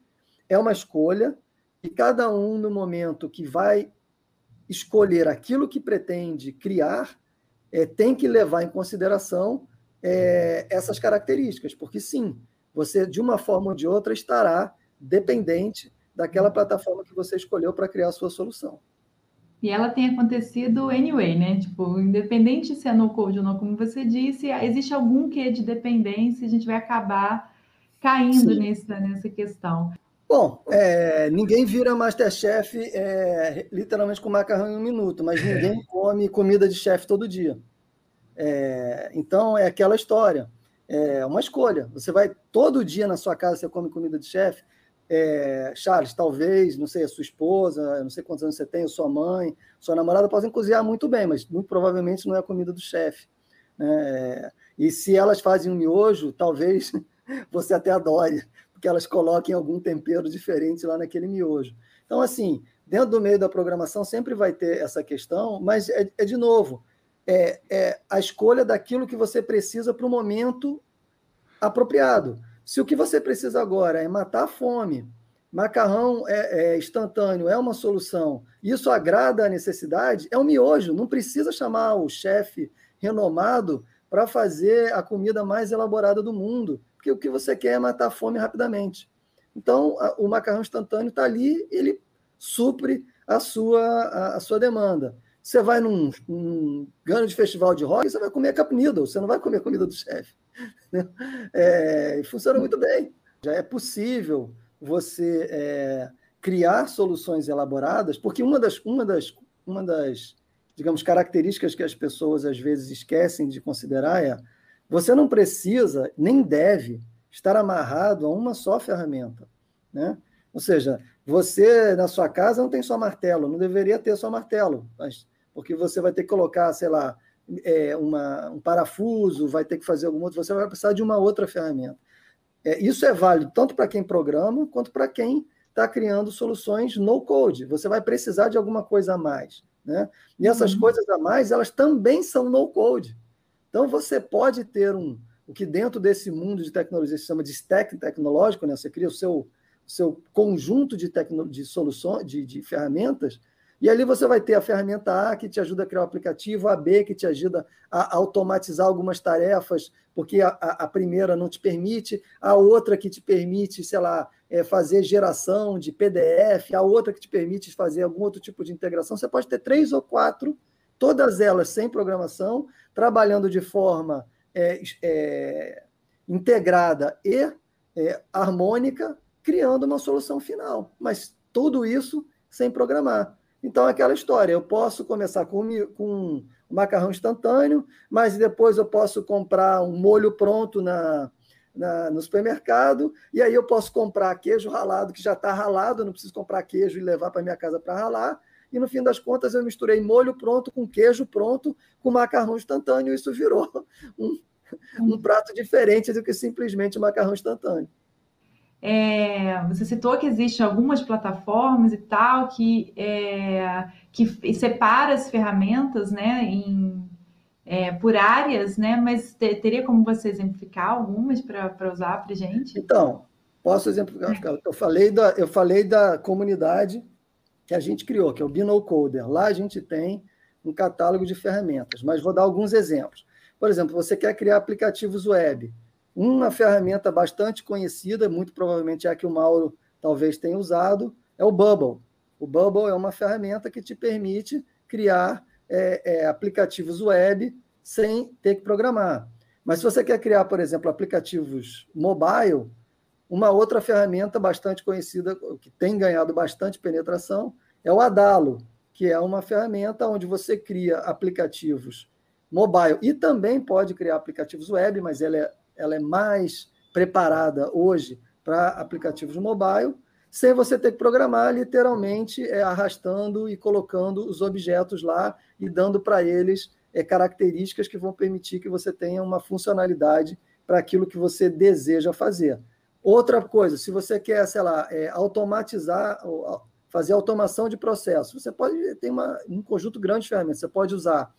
é 0.47 0.57
uma 0.57 0.71
escolha, 0.71 1.35
e 1.81 1.89
cada 1.89 2.29
um, 2.29 2.57
no 2.57 2.69
momento 2.69 3.29
que 3.29 3.45
vai 3.45 3.91
escolher 4.69 5.27
aquilo 5.27 5.67
que 5.67 5.79
pretende 5.79 6.51
criar, 6.51 7.17
é, 7.71 7.85
tem 7.85 8.15
que 8.15 8.27
levar 8.27 8.63
em 8.63 8.69
consideração 8.69 9.67
é, 10.01 10.67
essas 10.69 10.99
características, 10.99 11.73
porque 11.73 11.99
sim, 11.99 12.37
você, 12.73 13.05
de 13.05 13.21
uma 13.21 13.37
forma 13.37 13.69
ou 13.69 13.75
de 13.75 13.87
outra, 13.87 14.13
estará 14.13 14.73
dependente 14.99 15.91
daquela 16.15 16.51
plataforma 16.51 17.03
que 17.03 17.13
você 17.13 17.35
escolheu 17.35 17.73
para 17.73 17.87
criar 17.87 18.09
a 18.09 18.11
sua 18.11 18.29
solução. 18.29 18.79
E 19.61 19.69
ela 19.69 19.89
tem 19.89 20.09
acontecido 20.09 20.89
anyway, 20.89 21.39
né? 21.39 21.57
Tipo, 21.57 21.99
independente 21.99 22.75
se 22.75 22.87
é 22.87 22.93
no 22.93 23.11
code 23.11 23.39
ou 23.39 23.45
não, 23.45 23.57
como 23.57 23.77
você 23.77 24.03
disse, 24.03 24.51
existe 24.51 24.93
algum 24.93 25.29
quê 25.29 25.51
de 25.51 25.63
dependência, 25.63 26.45
a 26.45 26.49
gente 26.49 26.65
vai 26.65 26.75
acabar 26.75 27.53
caindo 28.01 28.53
nessa, 28.59 28.99
nessa 28.99 29.29
questão. 29.29 29.93
Bom, 30.27 30.63
é, 30.69 31.29
ninguém 31.29 31.65
vira 31.65 31.95
Masterchef 31.95 32.77
é, 32.93 33.67
literalmente 33.71 34.21
com 34.21 34.29
macarrão 34.29 34.71
em 34.71 34.77
um 34.77 34.81
minuto, 34.81 35.23
mas 35.23 35.43
ninguém 35.43 35.83
come 35.85 36.27
comida 36.27 36.67
de 36.67 36.75
chefe 36.75 37.05
todo 37.05 37.27
dia. 37.27 37.59
É, 38.35 39.11
então, 39.13 39.57
é 39.57 39.67
aquela 39.67 39.95
história. 39.95 40.49
É 40.87 41.25
uma 41.25 41.39
escolha. 41.39 41.89
Você 41.93 42.11
vai 42.11 42.31
todo 42.51 42.83
dia 42.83 43.07
na 43.07 43.17
sua 43.17 43.35
casa, 43.35 43.57
você 43.57 43.69
come 43.69 43.89
comida 43.89 44.17
de 44.17 44.25
chefe. 44.25 44.63
É, 45.09 45.73
Charles, 45.75 46.13
talvez, 46.13 46.77
não 46.77 46.87
sei, 46.87 47.03
a 47.03 47.07
sua 47.07 47.21
esposa, 47.21 48.01
não 48.01 48.09
sei 48.09 48.23
quantos 48.23 48.43
anos 48.43 48.55
você 48.55 48.65
tem, 48.65 48.83
a 48.83 48.87
sua 48.87 49.07
mãe, 49.07 49.55
sua 49.79 49.95
namorada 49.95 50.29
podem 50.29 50.49
cozinhar 50.49 50.83
muito 50.83 51.07
bem, 51.07 51.27
mas 51.27 51.45
muito 51.45 51.67
provavelmente 51.67 52.25
não 52.27 52.35
é 52.35 52.39
a 52.39 52.43
comida 52.43 52.73
do 52.73 52.79
chefe. 52.79 53.27
Né? 53.77 54.49
E 54.77 54.91
se 54.91 55.15
elas 55.15 55.39
fazem 55.39 55.71
um 55.71 55.75
miojo, 55.75 56.31
talvez 56.31 56.91
você 57.51 57.73
até 57.73 57.91
adore 57.91 58.43
que 58.83 58.87
elas 58.89 59.07
coloquem 59.07 59.55
algum 59.55 59.79
tempero 59.79 60.29
diferente 60.29 60.85
lá 60.85 60.97
naquele 60.97 61.25
miojo. 61.25 61.73
Então, 62.05 62.19
assim, 62.19 62.61
dentro 62.85 63.11
do 63.11 63.21
meio 63.21 63.39
da 63.39 63.47
programação 63.47 64.03
sempre 64.03 64.35
vai 64.35 64.51
ter 64.51 64.79
essa 64.79 65.01
questão, 65.01 65.61
mas 65.61 65.87
é, 65.87 66.11
é 66.17 66.25
de 66.25 66.35
novo, 66.35 66.83
é, 67.25 67.61
é, 67.69 68.01
a 68.09 68.19
escolha 68.19 68.65
daquilo 68.65 69.07
que 69.07 69.15
você 69.15 69.41
precisa 69.41 69.93
para 69.93 70.05
o 70.05 70.09
momento 70.09 70.83
apropriado. 71.61 72.41
Se 72.65 72.81
o 72.81 72.85
que 72.85 72.93
você 72.93 73.21
precisa 73.21 73.61
agora 73.61 74.01
é 74.01 74.07
matar 74.09 74.43
a 74.43 74.47
fome, 74.47 75.09
macarrão 75.49 76.27
é, 76.27 76.73
é 76.73 76.77
instantâneo 76.77 77.47
é 77.47 77.57
uma 77.57 77.73
solução, 77.73 78.43
isso 78.61 78.91
agrada 78.91 79.45
a 79.45 79.49
necessidade, 79.49 80.27
é 80.29 80.37
um 80.37 80.43
miojo, 80.43 80.93
não 80.93 81.07
precisa 81.07 81.53
chamar 81.53 81.95
o 81.95 82.09
chefe 82.09 82.69
renomado 82.97 83.85
para 84.09 84.27
fazer 84.27 84.91
a 84.93 85.01
comida 85.01 85.45
mais 85.45 85.71
elaborada 85.71 86.21
do 86.21 86.33
mundo 86.33 86.81
porque 87.03 87.11
o 87.11 87.17
que 87.17 87.29
você 87.29 87.53
quer 87.53 87.73
é 87.73 87.79
matar 87.79 88.07
a 88.07 88.11
fome 88.11 88.39
rapidamente. 88.39 89.11
Então, 89.53 89.99
a, 89.99 90.15
o 90.17 90.25
macarrão 90.29 90.61
instantâneo 90.61 91.09
está 91.09 91.25
ali, 91.25 91.67
ele 91.69 92.01
supre 92.39 93.05
a 93.27 93.41
sua, 93.41 93.81
a, 93.81 94.35
a, 94.37 94.39
sua 94.39 94.57
demanda. 94.57 95.13
Você 95.41 95.61
vai 95.61 95.81
num, 95.81 96.11
num 96.25 96.87
grande 97.03 97.35
festival 97.35 97.75
de 97.75 97.83
rock, 97.83 98.09
você 98.09 98.17
vai 98.17 98.31
comer 98.31 98.53
cup 98.53 98.71
noodle, 98.71 99.05
você 99.05 99.19
não 99.19 99.27
vai 99.27 99.37
comer 99.37 99.59
comida 99.59 99.85
do 99.85 99.93
chefe. 99.93 100.33
É, 101.53 102.21
funciona 102.25 102.59
muito 102.59 102.77
bem. 102.77 103.13
Já 103.43 103.53
é 103.53 103.63
possível 103.63 104.53
você 104.79 105.47
é, 105.49 106.11
criar 106.39 106.87
soluções 106.87 107.49
elaboradas, 107.49 108.17
porque 108.17 108.43
uma 108.43 108.59
das, 108.59 108.77
uma 108.85 109.03
das, 109.03 109.35
uma 109.65 109.83
das 109.83 110.35
digamos, 110.75 111.01
características 111.01 111.73
que 111.73 111.83
as 111.83 111.95
pessoas 111.95 112.45
às 112.45 112.59
vezes 112.59 112.91
esquecem 112.91 113.49
de 113.49 113.59
considerar 113.59 114.23
é 114.23 114.37
você 114.93 115.15
não 115.15 115.27
precisa, 115.27 116.11
nem 116.15 116.43
deve, 116.43 117.01
estar 117.31 117.55
amarrado 117.55 118.27
a 118.27 118.29
uma 118.29 118.53
só 118.53 118.79
ferramenta. 118.79 119.49
Né? 119.91 120.15
Ou 120.53 120.59
seja, 120.59 120.99
você 121.25 121.95
na 121.95 122.07
sua 122.07 122.29
casa 122.29 122.61
não 122.61 122.69
tem 122.69 122.83
só 122.83 122.95
martelo, 122.95 123.47
não 123.47 123.57
deveria 123.57 123.97
ter 123.97 124.15
só 124.15 124.29
martelo, 124.29 124.87
mas, 124.95 125.27
porque 125.51 125.75
você 125.75 125.99
vai 125.99 126.13
ter 126.13 126.21
que 126.21 126.29
colocar, 126.29 126.71
sei 126.73 126.89
lá, 126.89 127.17
é, 127.63 127.97
uma, 127.97 128.51
um 128.51 128.59
parafuso, 128.59 129.47
vai 129.47 129.65
ter 129.65 129.79
que 129.79 129.85
fazer 129.85 130.05
algum 130.05 130.21
outro, 130.21 130.43
você 130.43 130.53
vai 130.53 130.67
precisar 130.67 130.93
de 130.93 131.01
uma 131.01 131.17
outra 131.17 131.47
ferramenta. 131.47 131.97
É, 132.63 132.79
isso 132.79 133.03
é 133.03 133.13
válido 133.13 133.51
tanto 133.51 133.73
para 133.73 133.87
quem 133.87 134.03
programa 134.03 134.67
quanto 134.67 134.91
para 134.91 135.07
quem 135.07 135.43
está 135.69 135.87
criando 135.87 136.31
soluções 136.31 136.97
no 136.97 137.19
code. 137.19 137.65
Você 137.65 137.89
vai 137.89 137.99
precisar 137.99 138.47
de 138.47 138.59
alguma 138.59 138.83
coisa 138.83 139.15
a 139.15 139.17
mais. 139.17 139.63
Né? 139.83 140.07
E 140.39 140.47
essas 140.47 140.75
uhum. 140.75 140.81
coisas 140.81 141.09
a 141.09 141.17
mais, 141.17 141.51
elas 141.51 141.71
também 141.71 142.21
são 142.21 142.47
no 142.47 142.67
code. 142.67 143.17
Então, 143.73 143.87
você 143.87 144.19
pode 144.19 144.63
ter 144.65 144.95
um, 144.95 145.19
o 145.47 145.51
que 145.51 145.65
dentro 145.65 145.99
desse 145.99 146.29
mundo 146.29 146.61
de 146.61 146.69
tecnologia 146.69 147.17
se 147.17 147.25
chama 147.25 147.41
de 147.41 147.49
stack 147.49 147.97
tecnológico, 147.97 148.67
né? 148.67 148.77
você 148.77 148.87
cria 148.87 149.07
o 149.07 149.11
seu, 149.11 149.49
seu 149.83 150.21
conjunto 150.31 150.95
de, 150.95 151.09
tecno, 151.09 151.49
de 151.49 151.65
soluções, 151.65 152.23
de, 152.27 152.45
de 152.45 152.61
ferramentas, 152.61 153.39
e 153.81 153.89
ali 153.89 154.05
você 154.05 154.27
vai 154.27 154.39
ter 154.39 154.53
a 154.53 154.61
ferramenta 154.61 155.31
A 155.31 155.35
que 155.35 155.49
te 155.49 155.59
ajuda 155.59 155.81
a 155.81 155.85
criar 155.87 156.01
o 156.01 156.03
aplicativo, 156.03 156.67
a 156.67 156.75
B 156.75 157.03
que 157.03 157.15
te 157.15 157.25
ajuda 157.25 157.65
a 157.89 158.15
automatizar 158.15 158.85
algumas 158.85 159.19
tarefas, 159.19 159.91
porque 160.13 160.39
a, 160.39 160.49
a, 160.49 160.83
a 160.83 160.87
primeira 160.87 161.35
não 161.35 161.49
te 161.49 161.59
permite, 161.59 162.21
a 162.39 162.53
outra 162.53 162.95
que 162.95 163.09
te 163.09 163.21
permite, 163.21 163.83
sei 163.83 163.97
lá, 163.97 164.29
é, 164.51 164.63
fazer 164.63 165.01
geração 165.01 165.79
de 165.79 165.91
PDF, 165.91 166.75
a 166.75 166.81
outra 166.83 167.11
que 167.11 167.19
te 167.19 167.27
permite 167.27 167.73
fazer 167.73 168.03
algum 168.03 168.21
outro 168.21 168.39
tipo 168.39 168.63
de 168.63 168.71
integração. 168.71 169.17
Você 169.17 169.27
pode 169.27 169.47
ter 169.47 169.57
três 169.57 169.91
ou 169.91 170.01
quatro 170.03 170.55
todas 170.97 171.39
elas 171.39 171.69
sem 171.69 171.89
programação, 171.89 172.67
trabalhando 172.93 173.49
de 173.49 173.61
forma 173.61 174.25
é, 174.53 174.81
é, 175.01 175.83
integrada 176.27 177.17
e 177.23 177.51
é, 177.95 178.21
harmônica, 178.31 179.17
criando 179.41 179.83
uma 179.83 179.99
solução 179.99 180.39
final. 180.39 180.95
Mas 180.99 181.35
tudo 181.51 181.85
isso 181.85 182.25
sem 182.49 182.69
programar. 182.69 183.37
Então, 183.61 183.87
aquela 183.87 184.13
história, 184.13 184.51
eu 184.51 184.61
posso 184.61 185.05
começar 185.05 185.45
com, 185.45 185.67
com 185.95 186.05
um 186.05 186.47
macarrão 186.69 187.11
instantâneo, 187.11 187.85
mas 188.09 188.37
depois 188.37 188.77
eu 188.77 188.85
posso 188.85 189.23
comprar 189.23 189.81
um 189.81 189.95
molho 189.95 190.33
pronto 190.33 190.81
na, 190.81 191.31
na, 191.73 192.11
no 192.11 192.21
supermercado, 192.21 193.13
e 193.33 193.41
aí 193.41 193.53
eu 193.53 193.63
posso 193.63 193.91
comprar 193.91 194.35
queijo 194.35 194.69
ralado, 194.69 195.13
que 195.13 195.21
já 195.21 195.33
está 195.33 195.53
ralado, 195.53 196.03
não 196.03 196.11
preciso 196.11 196.33
comprar 196.33 196.61
queijo 196.63 196.99
e 196.99 197.01
levar 197.01 197.31
para 197.31 197.41
minha 197.41 197.55
casa 197.55 197.79
para 197.79 197.95
ralar, 197.95 198.39
e 198.73 198.79
no 198.79 198.87
fim 198.87 199.03
das 199.03 199.19
contas 199.19 199.53
eu 199.53 199.63
misturei 199.63 200.01
molho 200.01 200.33
pronto 200.33 200.71
com 200.71 200.87
queijo 200.87 201.25
pronto 201.25 201.77
com 202.01 202.11
macarrão 202.11 202.57
instantâneo, 202.57 203.13
e 203.13 203.15
isso 203.15 203.31
virou 203.31 203.69
um, 204.17 204.39
um 204.99 205.21
prato 205.21 205.53
diferente 205.53 206.11
do 206.11 206.23
que 206.23 206.33
simplesmente 206.33 206.97
macarrão 206.97 207.33
instantâneo. 207.33 207.87
É, 208.81 209.65
você 209.67 209.85
citou 209.85 210.17
que 210.17 210.25
existem 210.25 210.65
algumas 210.65 211.01
plataformas 211.01 211.93
e 211.93 211.97
tal 211.97 212.49
que, 212.49 212.91
é, 212.97 213.87
que 214.11 214.53
separa 214.53 215.13
as 215.13 215.29
ferramentas 215.29 216.11
né, 216.11 216.43
em, 216.43 217.09
é, 217.65 217.93
por 217.93 218.15
áreas, 218.17 218.77
né? 218.77 218.97
Mas 218.97 219.33
te, 219.33 219.55
teria 219.55 219.85
como 219.85 220.03
você 220.03 220.27
exemplificar 220.27 220.89
algumas 220.89 221.39
para 221.39 221.93
usar 221.93 222.25
para 222.25 222.35
gente? 222.35 222.77
Então, 222.77 223.23
posso 223.63 223.87
exemplificar. 223.87 224.57
Eu 224.65 224.73
falei 224.73 225.11
da, 225.11 225.29
eu 225.37 225.47
falei 225.47 225.85
da 225.85 226.17
comunidade 226.17 227.01
que 227.73 227.77
a 227.77 227.79
gente 227.79 228.05
criou, 228.05 228.31
que 228.31 228.41
é 228.41 228.45
o 228.45 228.49
BinoCoder. 228.49 229.27
Lá 229.27 229.47
a 229.47 229.53
gente 229.53 229.81
tem 229.81 230.23
um 230.63 230.71
catálogo 230.71 231.25
de 231.25 231.33
ferramentas, 231.33 232.03
mas 232.03 232.21
vou 232.21 232.31
dar 232.31 232.43
alguns 232.43 232.71
exemplos. 232.71 233.25
Por 233.59 233.67
exemplo, 233.67 233.95
você 233.95 234.15
quer 234.15 234.35
criar 234.35 234.57
aplicativos 234.57 235.25
web. 235.25 235.73
Uma 236.15 236.51
ferramenta 236.51 237.11
bastante 237.11 237.63
conhecida, 237.63 238.29
muito 238.29 238.53
provavelmente 238.53 239.07
é 239.07 239.09
a 239.09 239.15
que 239.15 239.25
o 239.25 239.29
Mauro 239.29 239.75
talvez 239.99 240.37
tenha 240.37 240.55
usado, 240.55 241.15
é 241.35 241.43
o 241.43 241.51
Bubble. 241.51 241.99
O 242.39 242.45
Bubble 242.45 242.91
é 242.91 242.93
uma 242.93 243.11
ferramenta 243.11 243.71
que 243.71 243.81
te 243.81 243.95
permite 243.95 244.63
criar 244.87 245.43
é, 245.67 246.01
é, 246.05 246.25
aplicativos 246.27 247.01
web 247.01 247.57
sem 247.83 248.27
ter 248.39 248.55
que 248.55 248.61
programar. 248.61 249.27
Mas 249.65 249.79
se 249.79 249.85
você 249.85 250.03
quer 250.03 250.19
criar, 250.19 250.45
por 250.45 250.59
exemplo, 250.59 250.91
aplicativos 250.91 251.87
mobile, 251.95 252.69
uma 253.33 253.49
outra 253.49 253.81
ferramenta 253.81 254.39
bastante 254.39 254.83
conhecida, 254.83 255.35
que 255.59 255.71
tem 255.71 255.97
ganhado 255.97 256.31
bastante 256.31 256.77
penetração, 256.77 257.55
é 257.83 257.91
o 257.91 257.99
Adalo, 257.99 258.59
que 258.93 259.11
é 259.11 259.17
uma 259.17 259.41
ferramenta 259.41 260.07
onde 260.07 260.27
você 260.27 260.55
cria 260.55 260.99
aplicativos 260.99 262.07
mobile. 262.51 262.99
E 263.01 263.11
também 263.11 263.59
pode 263.59 263.95
criar 263.95 264.17
aplicativos 264.17 264.69
web, 264.69 265.01
mas 265.01 265.19
ela 265.19 265.35
é, 265.35 265.51
ela 265.75 265.95
é 265.95 265.99
mais 265.99 266.71
preparada 266.93 267.71
hoje 267.73 268.21
para 268.43 268.67
aplicativos 268.67 269.35
mobile, 269.35 269.95
sem 270.29 270.53
você 270.53 270.77
ter 270.77 270.91
que 270.91 270.99
programar 270.99 271.51
literalmente 271.55 272.47
é, 272.47 272.61
arrastando 272.61 273.49
e 273.49 273.57
colocando 273.57 274.29
os 274.29 274.43
objetos 274.43 275.01
lá 275.01 275.35
e 275.59 275.67
dando 275.67 275.99
para 275.99 276.21
eles 276.21 276.69
é, 276.93 277.03
características 277.03 277.87
que 277.87 277.97
vão 277.97 278.13
permitir 278.13 278.59
que 278.59 278.69
você 278.69 278.93
tenha 278.93 279.23
uma 279.23 279.39
funcionalidade 279.39 280.37
para 280.67 280.77
aquilo 280.77 281.07
que 281.07 281.17
você 281.17 281.49
deseja 281.49 282.13
fazer. 282.13 282.61
Outra 283.03 283.41
coisa, 283.41 283.77
se 283.77 283.91
você 283.91 284.17
quer, 284.17 284.47
sei 284.47 284.61
lá, 284.61 284.87
é, 284.89 285.09
automatizar, 285.09 286.23
fazer 286.87 287.11
automação 287.11 287.67
de 287.67 287.75
processo, 287.75 288.39
você 288.39 288.51
pode 288.51 288.95
ter 288.95 289.09
uma, 289.09 289.37
um 289.49 289.61
conjunto 289.61 289.99
grande 289.99 290.21
de 290.21 290.29
ferramentas. 290.29 290.59
Você 290.59 290.67
pode 290.69 290.95
usar 290.95 291.33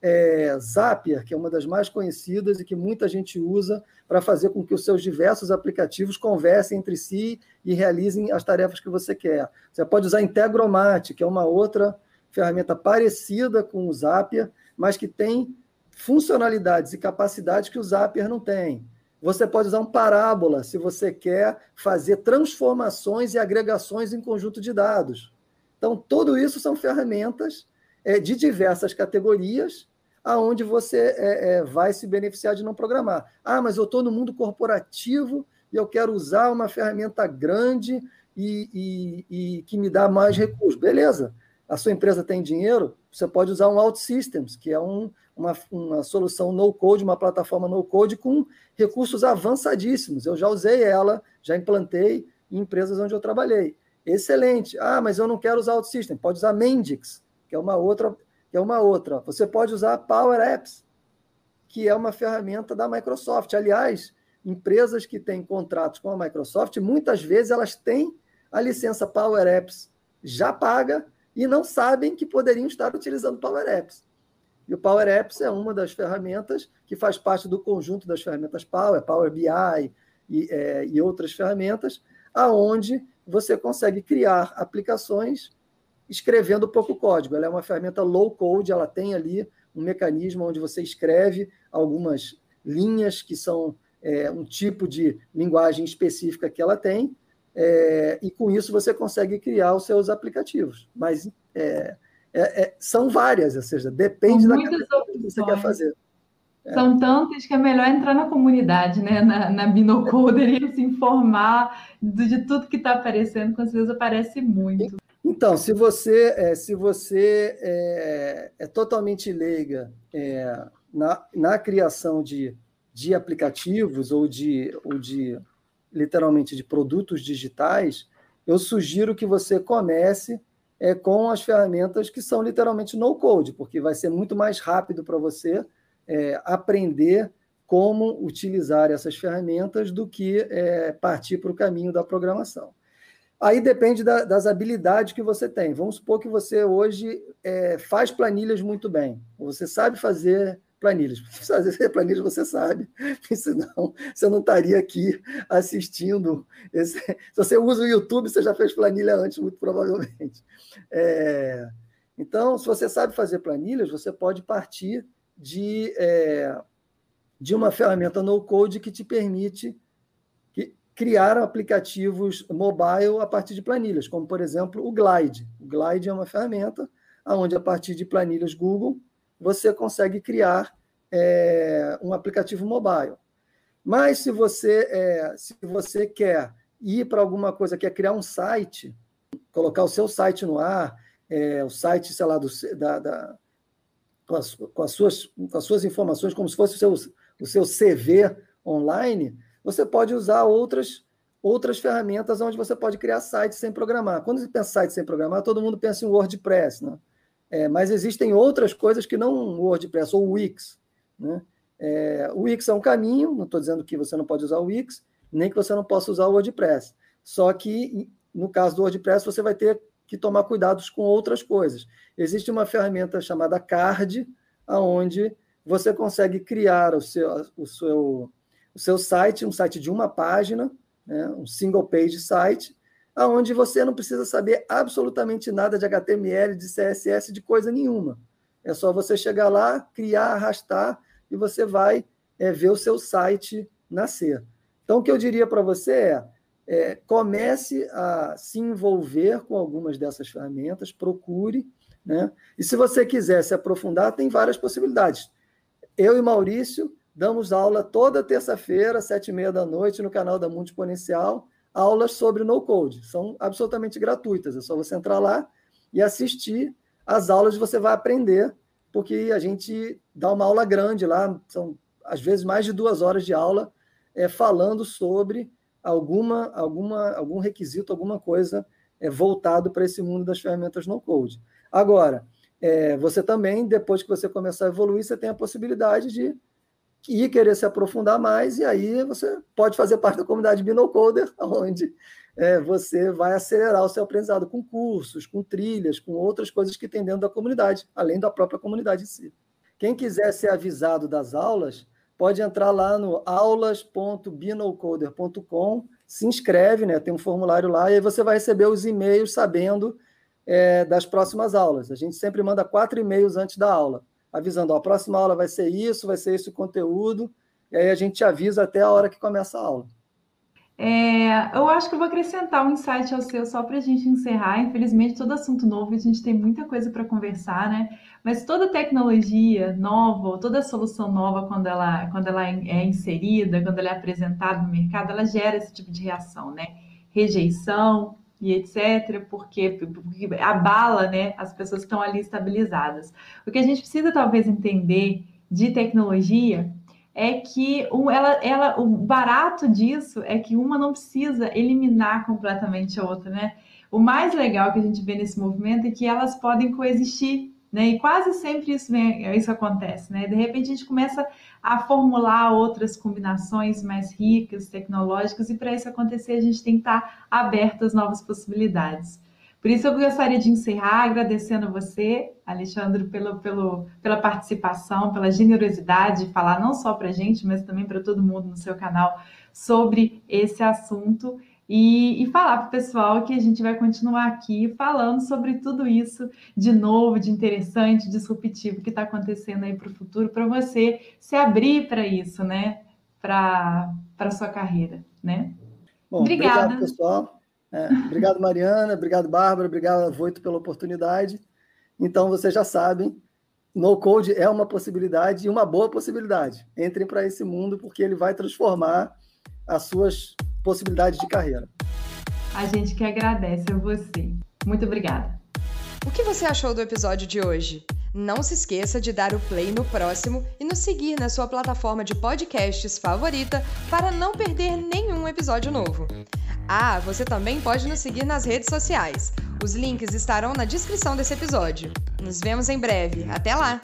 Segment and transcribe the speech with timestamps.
[0.00, 4.50] é, Zapier, que é uma das mais conhecidas e que muita gente usa para fazer
[4.50, 9.14] com que os seus diversos aplicativos conversem entre si e realizem as tarefas que você
[9.14, 9.50] quer.
[9.72, 11.98] Você pode usar Integromat, que é uma outra
[12.30, 15.52] ferramenta parecida com o Zapier, mas que tem
[15.90, 18.86] funcionalidades e capacidades que o Zapier não tem.
[19.20, 24.72] Você pode usar um parábola se você quer fazer transformações e agregações em conjunto de
[24.72, 25.32] dados.
[25.76, 27.66] Então, tudo isso são ferramentas
[28.04, 29.88] é, de diversas categorias
[30.28, 33.32] aonde você é, é, vai se beneficiar de não programar.
[33.42, 37.98] Ah, mas eu estou no mundo corporativo e eu quero usar uma ferramenta grande
[38.36, 40.78] e, e, e, que me dá mais recursos.
[40.78, 41.34] Beleza,
[41.66, 46.02] a sua empresa tem dinheiro, você pode usar um OutSystems, que é um, uma, uma
[46.04, 48.46] solução no-code, uma plataforma no-code com
[48.76, 50.24] recursos avançadíssimos.
[50.24, 53.76] Eu já usei ela, já implantei em empresas onde eu trabalhei.
[54.06, 54.78] Excelente.
[54.78, 56.20] Ah, mas eu não quero usar OutSystems.
[56.20, 58.16] Pode usar Mendix, que é uma outra
[58.50, 59.18] que é uma outra.
[59.26, 60.84] Você pode usar Power Apps,
[61.66, 63.52] que é uma ferramenta da Microsoft.
[63.52, 64.14] Aliás,
[64.44, 68.16] empresas que têm contratos com a Microsoft, muitas vezes elas têm
[68.50, 69.92] a licença Power Apps
[70.22, 71.06] já paga
[71.38, 74.04] e não sabem que poderiam estar utilizando Power Apps.
[74.66, 78.64] E o Power Apps é uma das ferramentas que faz parte do conjunto das ferramentas
[78.64, 79.46] Power, Power BI
[80.28, 82.02] e, é, e outras ferramentas,
[82.34, 85.56] aonde você consegue criar aplicações
[86.08, 87.36] escrevendo pouco código.
[87.36, 92.34] Ela é uma ferramenta low code, ela tem ali um mecanismo onde você escreve algumas
[92.64, 97.16] linhas que são é, um tipo de linguagem específica que ela tem,
[97.54, 100.88] é, e com isso você consegue criar os seus aplicativos.
[100.94, 101.96] Mas é,
[102.32, 104.68] é, é são várias, ou seja, depende da que
[105.22, 105.94] você quer fazer.
[106.64, 106.74] É.
[106.74, 109.22] São tantas que é melhor entrar na comunidade, né?
[109.22, 114.40] na, na Binocoder e se informar de, de tudo que está aparecendo, com certeza aparece
[114.40, 114.96] muito.
[115.24, 119.92] Então, se você é, se você é, totalmente leiga
[120.92, 122.56] na, na criação de,
[122.94, 125.38] de aplicativos ou de, ou de
[125.92, 128.08] literalmente de produtos digitais,
[128.46, 130.40] eu sugiro que você comece
[130.80, 135.02] é, com as ferramentas que são literalmente no code, porque vai ser muito mais rápido
[135.02, 135.64] para você
[136.06, 137.30] é, aprender
[137.66, 142.72] como utilizar essas ferramentas do que é, partir para o caminho da programação.
[143.40, 145.72] Aí depende da, das habilidades que você tem.
[145.72, 149.22] Vamos supor que você hoje é, faz planilhas muito bem.
[149.38, 151.18] Você sabe fazer planilhas.
[151.18, 152.88] Fazer planilhas você sabe,
[153.34, 156.46] senão você não estaria aqui assistindo.
[156.72, 156.98] Esse...
[157.32, 160.44] Se você usa o YouTube, você já fez planilha antes, muito provavelmente.
[160.90, 161.68] É...
[162.16, 165.06] Então, se você sabe fazer planilhas, você pode partir
[165.36, 166.60] de, é...
[167.40, 169.76] de uma ferramenta no-code que te permite
[170.98, 175.46] criaram aplicativos mobile a partir de planilhas, como, por exemplo, o Glide.
[175.60, 176.90] O Glide é uma ferramenta
[177.24, 178.98] onde, a partir de planilhas Google,
[179.40, 180.76] você consegue criar
[181.10, 183.14] é, um aplicativo mobile.
[183.84, 188.94] Mas se você, é, se você quer ir para alguma coisa, quer criar um site,
[189.52, 190.96] colocar o seu site no ar,
[191.28, 193.38] é, o site, sei lá, do, da, da
[194.26, 196.94] com, as, com, as, suas, com as suas informações, como se fosse o seu,
[197.40, 201.06] o seu CV online, você pode usar outras
[201.40, 204.22] outras ferramentas onde você pode criar sites sem programar.
[204.22, 206.98] Quando você pensa em sites sem programar, todo mundo pensa em WordPress, né?
[207.50, 210.78] É, mas existem outras coisas que não WordPress, ou Wix.
[211.18, 211.42] Né?
[211.78, 214.64] É, o Wix é um caminho, não estou dizendo que você não pode usar o
[214.64, 216.94] Wix, nem que você não possa usar o WordPress.
[217.24, 221.86] Só que, no caso do WordPress, você vai ter que tomar cuidados com outras coisas.
[222.16, 224.26] Existe uma ferramenta chamada Card,
[224.66, 225.34] aonde
[225.64, 228.32] você consegue criar o seu, o seu
[228.78, 230.70] o seu site, um site de uma página,
[231.04, 232.77] né, um single page site,
[233.18, 238.18] aonde você não precisa saber absolutamente nada de HTML, de CSS, de coisa nenhuma.
[238.62, 240.98] É só você chegar lá, criar, arrastar
[241.30, 242.04] e você vai
[242.38, 244.44] é, ver o seu site nascer.
[244.84, 246.24] Então, o que eu diria para você é,
[246.66, 251.66] é, comece a se envolver com algumas dessas ferramentas, procure,
[252.04, 252.30] né?
[252.56, 255.30] E se você quiser se aprofundar, tem várias possibilidades.
[255.96, 260.48] Eu e Maurício Damos aula toda terça-feira, sete e meia da noite, no canal da
[260.48, 263.06] Mundo Exponencial, aulas sobre no-code.
[263.06, 264.56] São absolutamente gratuitas.
[264.56, 265.48] É só você entrar lá
[265.92, 266.74] e assistir
[267.06, 268.54] as aulas você vai aprender
[268.92, 273.24] porque a gente dá uma aula grande lá, são às vezes mais de duas horas
[273.24, 273.72] de aula,
[274.14, 275.52] é, falando sobre
[275.82, 278.66] alguma, alguma, algum requisito, alguma coisa
[278.98, 281.40] é, voltado para esse mundo das ferramentas no-code.
[281.70, 282.26] Agora,
[282.60, 286.34] é, você também, depois que você começar a evoluir, você tem a possibilidade de
[287.08, 291.92] ir querer se aprofundar mais, e aí você pode fazer parte da comunidade BinoCoder, onde
[292.36, 296.86] é, você vai acelerar o seu aprendizado com cursos, com trilhas, com outras coisas que
[296.86, 299.32] tem dentro da comunidade, além da própria comunidade em si.
[299.78, 301.86] Quem quiser ser avisado das aulas,
[302.16, 306.98] pode entrar lá no aulas.binocoder.com, se inscreve, né?
[306.98, 309.96] Tem um formulário lá, e aí você vai receber os e-mails sabendo
[310.44, 311.92] é, das próximas aulas.
[311.92, 315.48] A gente sempre manda quatro e-mails antes da aula, avisando: ó, a próxima aula vai
[315.48, 317.30] ser isso, vai ser esse o conteúdo,
[317.70, 319.86] e aí a gente avisa até a hora que começa a aula.
[320.80, 324.08] É, eu acho que eu vou acrescentar um insight ao seu só para a gente
[324.08, 324.60] encerrar.
[324.60, 327.88] Infelizmente, todo assunto novo, a gente tem muita coisa para conversar, né?
[328.22, 333.88] Mas toda tecnologia nova, toda solução nova, quando ela, quando ela é inserida, quando ela
[333.88, 336.68] é apresentada no mercado, ela gera esse tipo de reação, né?
[337.10, 343.12] Rejeição e etc., porque, porque abala né, as pessoas que estão ali estabilizadas.
[343.46, 346.70] O que a gente precisa, talvez, entender de tecnologia
[347.14, 353.04] é que ela, ela, o barato disso é que uma não precisa eliminar completamente a
[353.04, 353.56] outra, né?
[353.90, 357.86] O mais legal que a gente vê nesse movimento é que elas podem coexistir, né?
[357.88, 360.26] E quase sempre isso, vem, isso acontece, né?
[360.26, 361.26] De repente a gente começa
[361.62, 366.80] a formular outras combinações mais ricas, tecnológicas, e para isso acontecer a gente tem que
[366.80, 369.20] estar aberto às novas possibilidades.
[369.60, 375.32] Por isso, eu gostaria de encerrar agradecendo a você, Alexandre, pelo, pelo, pela participação, pela
[375.32, 378.76] generosidade de falar não só para a gente, mas também para todo mundo no seu
[378.76, 379.20] canal
[379.52, 381.40] sobre esse assunto.
[381.68, 385.86] E, e falar para o pessoal que a gente vai continuar aqui falando sobre tudo
[385.86, 391.00] isso de novo, de interessante, disruptivo que está acontecendo aí para o futuro, para você
[391.20, 392.80] se abrir para isso, né?
[393.20, 395.52] Para a sua carreira, né?
[396.10, 396.64] Bom, Obrigada.
[396.64, 397.40] Obrigado, pessoal.
[397.70, 398.94] É, obrigado, Mariana.
[398.94, 399.68] Obrigado, Bárbara.
[399.68, 401.38] Obrigado, Voito, pela oportunidade.
[402.00, 403.20] Então, vocês já sabem,
[403.74, 406.66] no code é uma possibilidade e uma boa possibilidade.
[406.76, 409.14] Entrem para esse mundo porque ele vai transformar
[409.66, 411.68] as suas possibilidades de carreira.
[412.54, 414.32] A gente que agradece a você.
[414.66, 415.38] Muito obrigada.
[416.06, 417.84] O que você achou do episódio de hoje?
[418.14, 422.02] Não se esqueça de dar o play no próximo e nos seguir na sua plataforma
[422.02, 426.08] de podcasts favorita para não perder nenhum episódio novo.
[426.66, 429.32] Ah, você também pode nos seguir nas redes sociais.
[429.62, 431.92] Os links estarão na descrição desse episódio.
[432.22, 433.26] Nos vemos em breve.
[433.30, 433.80] Até lá!